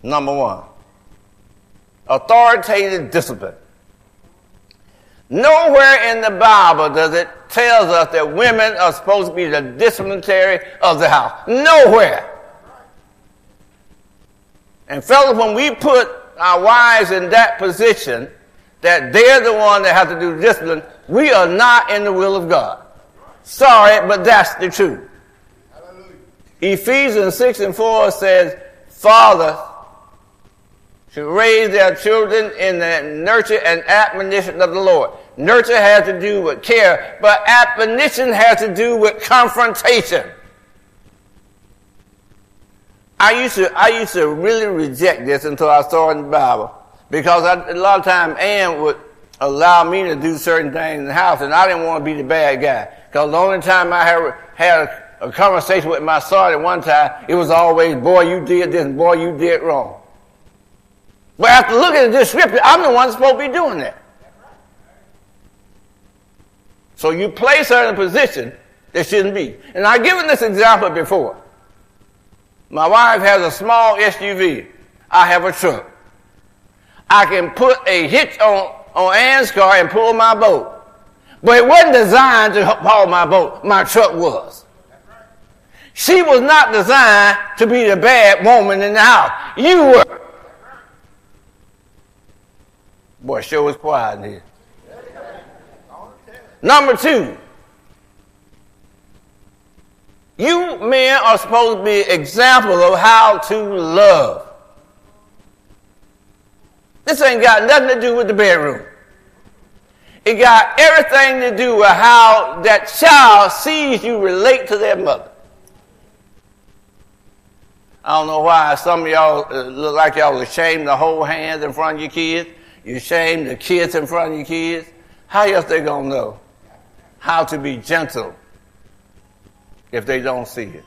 Number 0.01 0.33
one, 0.33 0.63
authoritative 2.07 3.11
discipline. 3.11 3.55
Nowhere 5.29 6.15
in 6.15 6.21
the 6.21 6.29
Bible 6.29 6.89
does 6.95 7.13
it 7.13 7.27
tell 7.49 7.91
us 7.91 8.11
that 8.11 8.33
women 8.33 8.75
are 8.77 8.93
supposed 8.93 9.29
to 9.29 9.35
be 9.35 9.45
the 9.45 9.61
disciplinary 9.61 10.65
of 10.81 10.99
the 10.99 11.09
house. 11.09 11.47
Nowhere. 11.47 12.33
And 14.87 15.03
fellas, 15.03 15.37
when 15.37 15.53
we 15.53 15.75
put 15.75 16.09
our 16.37 16.61
wives 16.61 17.11
in 17.11 17.29
that 17.29 17.57
position, 17.57 18.29
that 18.81 19.11
they're 19.11 19.43
the 19.43 19.53
one 19.53 19.83
that 19.83 19.95
have 19.95 20.09
to 20.09 20.19
do 20.19 20.39
discipline, 20.39 20.83
we 21.07 21.31
are 21.31 21.47
not 21.47 21.89
in 21.89 22.03
the 22.03 22.13
will 22.13 22.35
of 22.35 22.47
God. 22.49 22.85
Sorry, 23.43 24.05
but 24.07 24.23
that's 24.23 24.55
the 24.55 24.69
truth. 24.69 25.09
Hallelujah. 25.73 26.13
Ephesians 26.61 27.35
6 27.35 27.59
and 27.61 27.75
4 27.75 28.11
says, 28.11 28.55
Fathers 28.89 29.57
should 31.11 31.27
raise 31.27 31.69
their 31.69 31.95
children 31.95 32.51
in 32.59 32.79
the 32.79 33.23
nurture 33.23 33.59
and 33.65 33.81
admonition 33.87 34.61
of 34.61 34.71
the 34.71 34.79
Lord. 34.79 35.11
Nurture 35.37 35.77
has 35.77 36.05
to 36.05 36.19
do 36.19 36.41
with 36.41 36.63
care, 36.63 37.19
but 37.21 37.47
admonition 37.47 38.33
has 38.33 38.59
to 38.59 38.73
do 38.73 38.97
with 38.97 39.23
confrontation. 39.23 40.27
I 43.19 43.43
used 43.43 43.55
to, 43.55 43.71
I 43.77 43.99
used 43.99 44.13
to 44.13 44.27
really 44.27 44.65
reject 44.65 45.25
this 45.25 45.45
until 45.45 45.69
I 45.69 45.81
saw 45.83 46.09
it 46.09 46.17
in 46.17 46.23
the 46.23 46.29
Bible. 46.29 46.73
Because 47.09 47.43
I, 47.43 47.69
a 47.69 47.75
lot 47.75 47.99
of 47.99 48.05
times 48.05 48.35
Ann 48.39 48.81
would 48.81 48.97
allow 49.39 49.83
me 49.83 50.03
to 50.03 50.15
do 50.15 50.37
certain 50.37 50.71
things 50.73 50.99
in 50.99 51.05
the 51.05 51.13
house, 51.13 51.41
and 51.41 51.53
I 51.53 51.67
didn't 51.67 51.85
want 51.85 52.01
to 52.01 52.05
be 52.05 52.19
the 52.19 52.27
bad 52.27 52.61
guy. 52.61 52.89
Because 53.07 53.31
the 53.31 53.37
only 53.37 53.61
time 53.61 53.93
I 53.93 54.03
had, 54.03 54.33
had 54.55 54.79
a, 55.21 55.27
a 55.27 55.31
conversation 55.31 55.89
with 55.89 56.03
my 56.03 56.19
son 56.19 56.51
at 56.51 56.61
one 56.61 56.81
time, 56.81 57.25
it 57.27 57.35
was 57.35 57.49
always, 57.49 57.95
boy, 57.95 58.21
you 58.21 58.45
did 58.45 58.71
this, 58.71 58.85
and 58.85 58.97
boy, 58.97 59.13
you 59.13 59.37
did 59.37 59.61
wrong. 59.61 60.01
But 61.39 61.51
after 61.51 61.75
looking 61.75 62.01
at 62.01 62.11
this 62.11 62.29
scripture, 62.29 62.59
I'm 62.63 62.81
the 62.81 62.91
one 62.91 63.11
supposed 63.11 63.39
to 63.39 63.47
be 63.47 63.53
doing 63.53 63.79
that. 63.79 64.01
So 66.97 67.11
you 67.11 67.29
place 67.29 67.69
her 67.69 67.87
in 67.87 67.93
a 67.93 67.95
position 67.95 68.51
that 68.91 69.05
shouldn't 69.05 69.35
be. 69.35 69.55
And 69.75 69.85
I've 69.85 70.03
given 70.03 70.25
this 70.25 70.41
example 70.41 70.89
before. 70.89 71.37
My 72.71 72.87
wife 72.87 73.21
has 73.21 73.41
a 73.41 73.51
small 73.51 73.97
SUV. 73.97 74.65
I 75.09 75.27
have 75.27 75.45
a 75.45 75.51
truck. 75.51 75.89
I 77.09 77.25
can 77.25 77.51
put 77.51 77.77
a 77.87 78.07
hitch 78.07 78.39
on, 78.39 78.75
on 78.95 79.15
Ann's 79.15 79.51
car 79.51 79.75
and 79.75 79.89
pull 79.89 80.13
my 80.13 80.33
boat. 80.33 80.73
But 81.43 81.57
it 81.57 81.67
wasn't 81.67 81.93
designed 81.93 82.55
to 82.55 82.65
haul 82.65 83.05
my 83.05 83.27
boat. 83.27 83.63
My 83.63 83.83
truck 83.83 84.15
was. 84.15 84.65
She 85.93 86.23
was 86.23 86.41
not 86.41 86.73
designed 86.73 87.37
to 87.59 87.67
be 87.67 87.87
the 87.87 87.95
bad 87.95 88.43
woman 88.43 88.81
in 88.81 88.93
the 88.93 88.99
house. 88.99 89.31
You 89.55 89.83
were. 89.83 90.21
Boy, 93.21 93.41
sure 93.41 93.61
was 93.61 93.75
quiet 93.75 94.17
in 94.17 94.31
here. 94.31 94.43
Number 96.61 96.95
two, 96.95 97.37
you 100.37 100.77
men 100.79 101.19
are 101.23 101.37
supposed 101.37 101.79
to 101.79 101.83
be 101.83 102.01
example 102.01 102.73
of 102.73 102.99
how 102.99 103.37
to 103.39 103.57
love. 103.57 104.47
This 107.05 107.21
ain't 107.21 107.41
got 107.41 107.63
nothing 107.63 107.95
to 107.95 108.01
do 108.01 108.15
with 108.15 108.27
the 108.27 108.33
bedroom. 108.33 108.85
It 110.25 110.35
got 110.35 110.79
everything 110.79 111.39
to 111.39 111.55
do 111.55 111.77
with 111.77 111.87
how 111.87 112.61
that 112.63 112.87
child 112.87 113.51
sees 113.51 114.03
you 114.03 114.19
relate 114.19 114.67
to 114.67 114.77
their 114.77 114.97
mother. 114.97 115.29
I 118.03 118.19
don't 118.19 118.27
know 118.27 118.41
why 118.41 118.75
some 118.75 119.01
of 119.03 119.07
y'all 119.07 119.45
uh, 119.51 119.63
look 119.63 119.95
like 119.95 120.15
y'all 120.15 120.39
ashamed 120.41 120.85
to 120.85 120.95
hold 120.95 121.27
hands 121.27 121.63
in 121.63 121.73
front 121.73 121.95
of 121.95 122.01
your 122.01 122.11
kids. 122.11 122.49
You 122.83 122.97
ashamed 122.97 123.47
the 123.47 123.55
kids 123.55 123.95
in 123.95 124.05
front 124.05 124.31
of 124.31 124.37
your 124.37 124.45
kids. 124.45 124.89
How 125.27 125.43
else 125.45 125.65
they 125.65 125.81
gonna 125.81 126.07
know 126.07 126.39
how 127.19 127.43
to 127.45 127.57
be 127.57 127.77
gentle 127.77 128.35
if 129.91 130.05
they 130.05 130.21
don't 130.21 130.47
see 130.47 130.63
it? 130.63 130.83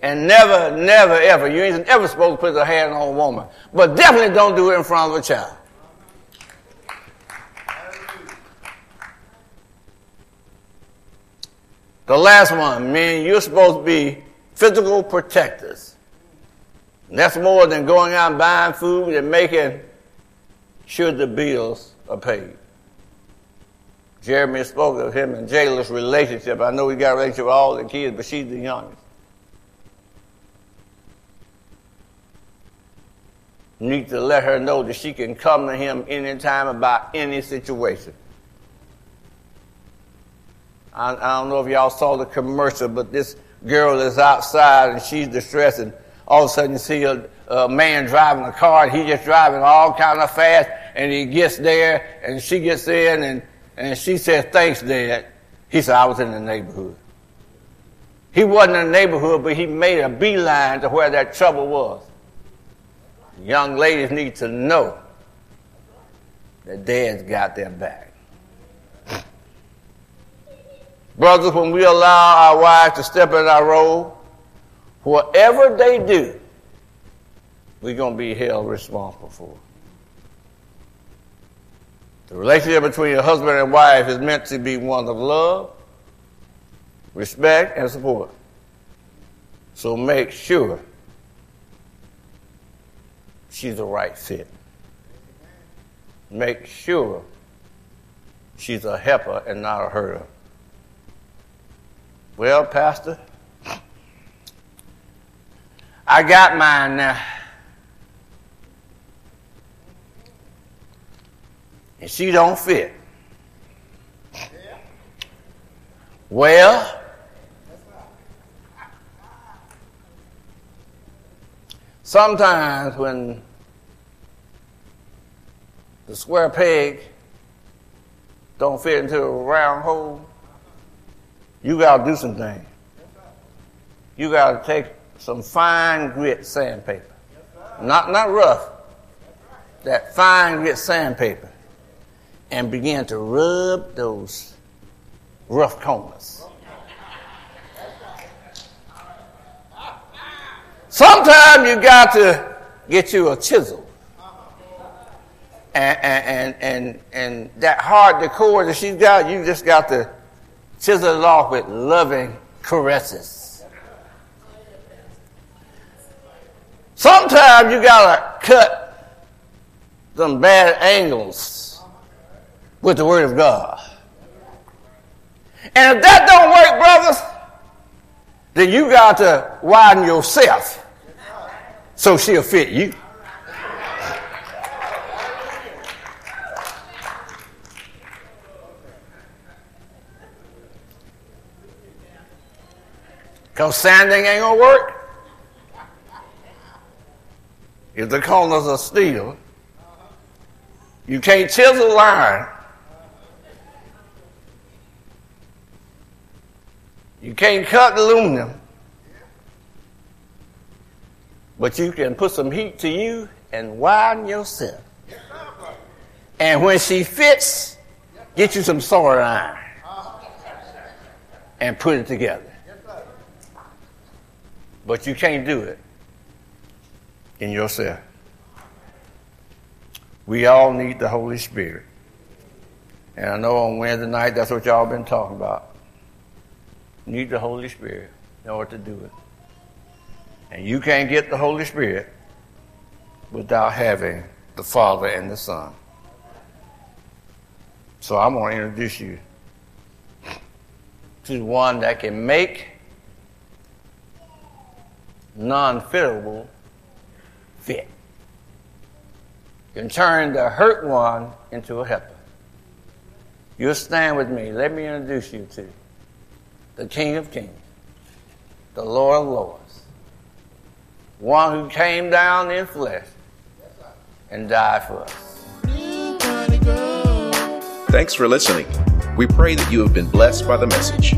And 0.00 0.28
never, 0.28 0.76
never, 0.76 1.14
ever, 1.14 1.48
you 1.48 1.62
ain't 1.62 1.86
ever 1.88 2.06
supposed 2.06 2.36
to 2.36 2.40
put 2.40 2.56
a 2.56 2.64
hand 2.64 2.92
on 2.92 3.08
a 3.08 3.12
woman. 3.12 3.46
But 3.72 3.96
definitely 3.96 4.34
don't 4.34 4.54
do 4.54 4.70
it 4.70 4.76
in 4.76 4.84
front 4.84 5.12
of 5.12 5.18
a 5.18 5.22
child. 5.22 5.56
The 12.06 12.16
last 12.16 12.52
one, 12.52 12.92
men, 12.92 13.24
you're 13.24 13.40
supposed 13.40 13.78
to 13.78 13.84
be 13.84 14.22
physical 14.54 15.02
protectors. 15.02 15.94
And 17.10 17.18
that's 17.18 17.36
more 17.36 17.66
than 17.66 17.84
going 17.86 18.14
out 18.14 18.30
and 18.30 18.38
buying 18.38 18.72
food 18.72 19.14
and 19.14 19.30
making 19.30 19.80
sure 20.86 21.12
the 21.12 21.26
bills 21.26 21.94
are 22.08 22.16
paid. 22.16 22.57
Jeremy 24.22 24.64
spoke 24.64 24.98
of 25.00 25.14
him 25.14 25.34
and 25.34 25.48
Jayla's 25.48 25.90
relationship. 25.90 26.60
I 26.60 26.70
know 26.70 26.88
he 26.88 26.96
got 26.96 27.12
a 27.12 27.16
relationship 27.16 27.46
with 27.46 27.54
all 27.54 27.76
the 27.76 27.84
kids, 27.84 28.16
but 28.16 28.26
she's 28.26 28.48
the 28.48 28.58
youngest. 28.58 28.98
need 33.80 34.08
to 34.08 34.20
let 34.20 34.42
her 34.42 34.58
know 34.58 34.82
that 34.82 34.94
she 34.94 35.12
can 35.12 35.34
come 35.34 35.66
to 35.66 35.76
him 35.76 36.04
anytime 36.08 36.66
about 36.68 37.10
any 37.14 37.40
situation. 37.40 38.12
I, 40.92 41.14
I 41.14 41.40
don't 41.40 41.48
know 41.48 41.60
if 41.60 41.68
y'all 41.68 41.90
saw 41.90 42.16
the 42.16 42.24
commercial, 42.24 42.88
but 42.88 43.12
this 43.12 43.36
girl 43.66 44.00
is 44.00 44.18
outside 44.18 44.90
and 44.90 45.02
she's 45.02 45.28
distressed, 45.28 45.78
and 45.78 45.92
all 46.26 46.44
of 46.44 46.50
a 46.50 46.52
sudden 46.52 46.72
you 46.72 46.78
see 46.78 47.04
a, 47.04 47.28
a 47.46 47.68
man 47.68 48.06
driving 48.06 48.44
a 48.44 48.52
car, 48.52 48.86
and 48.86 48.96
he's 48.96 49.06
just 49.06 49.24
driving 49.24 49.60
all 49.62 49.94
kind 49.94 50.18
of 50.18 50.30
fast, 50.32 50.68
and 50.96 51.12
he 51.12 51.24
gets 51.26 51.58
there, 51.58 52.20
and 52.24 52.42
she 52.42 52.58
gets 52.58 52.88
in, 52.88 53.22
and, 53.22 53.42
and 53.78 53.96
she 53.96 54.18
said, 54.18 54.52
thanks, 54.52 54.82
Dad. 54.82 55.26
He 55.68 55.82
said, 55.82 55.94
I 55.94 56.04
was 56.06 56.18
in 56.18 56.32
the 56.32 56.40
neighborhood. 56.40 56.96
He 58.32 58.42
wasn't 58.42 58.76
in 58.76 58.86
the 58.86 58.92
neighborhood, 58.92 59.44
but 59.44 59.54
he 59.54 59.66
made 59.66 60.00
a 60.00 60.08
beeline 60.08 60.80
to 60.80 60.88
where 60.88 61.08
that 61.10 61.34
trouble 61.34 61.68
was. 61.68 62.02
Young 63.42 63.76
ladies 63.76 64.10
need 64.10 64.34
to 64.36 64.48
know 64.48 64.98
that 66.64 66.84
dad's 66.84 67.22
got 67.22 67.54
their 67.54 67.70
back. 67.70 68.12
Brothers, 71.16 71.52
when 71.52 71.70
we 71.70 71.84
allow 71.84 72.36
our 72.36 72.60
wives 72.60 72.96
to 72.96 73.04
step 73.04 73.30
in 73.30 73.46
our 73.46 73.64
role, 73.64 74.18
whatever 75.02 75.76
they 75.76 75.98
do, 75.98 76.38
we're 77.80 77.94
going 77.94 78.14
to 78.14 78.18
be 78.18 78.34
held 78.34 78.68
responsible 78.68 79.28
for. 79.28 79.56
The 82.28 82.36
relationship 82.36 82.82
between 82.82 83.16
a 83.16 83.22
husband 83.22 83.58
and 83.58 83.72
wife 83.72 84.06
is 84.08 84.18
meant 84.18 84.44
to 84.46 84.58
be 84.58 84.76
one 84.76 85.08
of 85.08 85.16
love, 85.16 85.70
respect, 87.14 87.78
and 87.78 87.90
support. 87.90 88.30
So 89.74 89.96
make 89.96 90.30
sure 90.30 90.78
she's 93.50 93.76
the 93.76 93.84
right 93.84 94.16
fit. 94.16 94.46
Make 96.30 96.66
sure 96.66 97.24
she's 98.58 98.84
a 98.84 98.98
helper 98.98 99.42
and 99.46 99.62
not 99.62 99.86
a 99.86 99.88
herder. 99.88 100.26
Well, 102.36 102.66
Pastor, 102.66 103.18
I 106.06 106.22
got 106.22 106.58
mine 106.58 106.98
now. 106.98 107.18
And 112.00 112.10
she 112.10 112.30
don't 112.30 112.58
fit. 112.58 112.92
Well, 116.30 117.00
sometimes 122.02 122.96
when 122.96 123.42
the 126.06 126.14
square 126.14 126.50
peg 126.50 127.00
don't 128.58 128.82
fit 128.82 129.04
into 129.04 129.22
a 129.22 129.42
round 129.42 129.82
hole, 129.82 130.28
you 131.62 131.78
got 131.78 131.98
to 131.98 132.04
do 132.04 132.16
some 132.16 132.36
things. 132.36 132.64
You 134.16 134.30
got 134.30 134.64
to 134.64 134.66
take 134.66 134.92
some 135.18 135.42
fine 135.42 136.12
grit 136.12 136.44
sandpaper. 136.44 137.14
Not, 137.80 138.10
not 138.10 138.30
rough. 138.30 138.70
That 139.84 140.14
fine 140.14 140.58
grit 140.58 140.76
sandpaper. 140.76 141.50
And 142.50 142.70
begin 142.70 143.04
to 143.06 143.18
rub 143.18 143.94
those 143.94 144.54
rough 145.48 145.80
corners. 145.80 146.44
Sometimes 150.88 151.68
you 151.68 151.76
got 151.80 152.12
to 152.12 152.56
get 152.88 153.12
you 153.12 153.30
a 153.30 153.36
chisel. 153.36 153.86
And, 155.74 155.98
and, 156.02 156.54
and, 156.60 157.00
and 157.12 157.50
that 157.58 157.80
hard 157.80 158.20
decor 158.20 158.64
that 158.64 158.76
she's 158.76 158.96
got, 158.96 159.30
you 159.30 159.44
just 159.44 159.64
got 159.64 159.88
to 159.88 160.10
chisel 160.80 161.18
it 161.18 161.24
off 161.24 161.52
with 161.52 161.68
loving 161.68 162.36
caresses. 162.62 163.64
Sometimes 166.94 167.72
you 167.72 167.80
got 167.80 168.40
to 168.40 168.46
cut 168.46 169.24
some 170.16 170.40
bad 170.40 170.82
angles 170.82 171.67
with 172.82 172.96
the 172.96 173.04
Word 173.04 173.30
of 173.30 173.36
God. 173.36 173.80
And 175.74 175.96
if 175.96 176.02
that 176.02 176.26
don't 176.26 176.50
work, 176.50 176.80
brothers, 176.80 177.20
then 178.54 178.72
you 178.72 178.88
got 178.90 179.16
to 179.18 179.58
widen 179.62 180.04
yourself 180.04 180.84
so 181.98 182.16
she'll 182.16 182.42
fit 182.42 182.68
you. 182.70 182.94
Because 193.50 193.76
sanding 193.76 194.24
ain't 194.24 194.40
going 194.40 194.56
to 194.56 194.62
work. 194.62 194.94
If 197.96 198.08
the 198.08 198.20
corners 198.20 198.68
are 198.68 198.78
steel, 198.78 199.36
you 201.08 201.18
can't 201.18 201.50
chisel 201.50 201.98
iron. 201.98 202.46
You 207.20 207.34
can't 207.34 207.66
cut 207.66 207.96
the 207.96 208.02
aluminum. 208.02 208.60
But 211.58 211.78
you 211.78 211.90
can 211.90 212.14
put 212.14 212.30
some 212.30 212.50
heat 212.50 212.78
to 212.80 212.88
you 212.88 213.28
and 213.52 213.78
widen 213.78 214.26
yourself. 214.26 214.80
And 216.38 216.62
when 216.62 216.78
she 216.78 217.02
fits, 217.02 217.76
get 218.36 218.54
you 218.54 218.62
some 218.62 218.80
soldering 218.80 219.24
iron 219.24 219.58
and 221.60 221.78
put 221.78 221.96
it 221.96 222.06
together. 222.06 222.44
But 224.86 225.06
you 225.06 225.14
can't 225.14 225.44
do 225.44 225.60
it 225.62 225.78
in 227.40 227.50
yourself. 227.50 228.00
We 230.26 230.46
all 230.46 230.72
need 230.72 230.98
the 230.98 231.08
Holy 231.08 231.38
Spirit. 231.38 231.84
And 233.16 233.30
I 233.30 233.36
know 233.36 233.56
on 233.56 233.78
Wednesday 233.78 234.06
night 234.06 234.34
that's 234.34 234.50
what 234.50 234.64
y'all 234.64 234.86
been 234.86 235.04
talking 235.04 235.36
about. 235.36 235.67
Need 237.08 237.30
the 237.30 237.38
Holy 237.38 237.68
Spirit 237.68 238.10
in 238.44 238.50
order 238.50 238.72
to 238.72 238.78
do 238.78 238.92
it. 239.04 239.10
And 240.50 240.66
you 240.66 240.80
can't 240.80 241.08
get 241.08 241.30
the 241.30 241.36
Holy 241.36 241.64
Spirit 241.64 242.12
without 243.30 243.72
having 243.72 244.24
the 244.56 244.62
Father 244.62 245.08
and 245.08 245.30
the 245.30 245.36
Son. 245.36 245.72
So 248.00 248.18
I'm 248.18 248.34
going 248.34 248.56
to 248.56 248.64
introduce 248.64 249.00
you 249.00 249.18
to 251.24 251.44
one 251.44 251.80
that 251.80 252.00
can 252.00 252.24
make 252.24 252.68
non 255.36 255.80
fittable 255.80 256.46
fit. 257.60 257.88
Can 259.74 259.88
turn 259.88 260.32
the 260.32 260.48
hurt 260.48 260.86
one 260.86 261.30
into 261.52 261.80
a 261.80 261.86
helper. 261.86 262.16
You'll 263.58 263.74
stand 263.74 264.16
with 264.16 264.30
me. 264.30 264.52
Let 264.52 264.72
me 264.72 264.86
introduce 264.86 265.32
you 265.32 265.46
to 265.52 265.68
the 266.78 266.86
King 266.86 267.16
of 267.16 267.30
Kings, 267.32 267.50
the 268.74 268.84
Lord 268.84 269.22
of 269.22 269.26
Lords, 269.26 269.82
one 271.18 271.58
who 271.58 271.68
came 271.68 272.08
down 272.08 272.52
in 272.52 272.66
flesh 272.66 273.04
and 274.30 274.48
died 274.48 274.84
for 274.84 275.00
us. 275.00 275.12
Thanks 277.90 278.14
for 278.14 278.28
listening. 278.28 278.66
We 279.16 279.26
pray 279.26 279.56
that 279.56 279.68
you 279.72 279.80
have 279.80 279.92
been 279.92 280.08
blessed 280.08 280.46
by 280.46 280.56
the 280.56 280.68
message. 280.68 281.14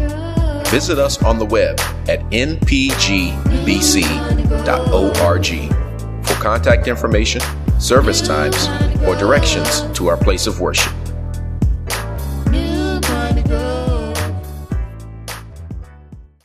Visit 0.70 0.98
us 0.98 1.22
on 1.22 1.38
the 1.38 1.44
web 1.44 1.78
at 2.08 2.20
npgbc.org 2.30 2.66
for 6.26 6.34
contact 6.42 6.88
information, 6.88 7.42
service 7.78 8.22
times, 8.22 8.66
or 9.02 9.14
directions 9.16 9.82
to 9.98 10.08
our 10.08 10.16
place 10.16 10.46
of 10.46 10.58
worship. 10.58 10.94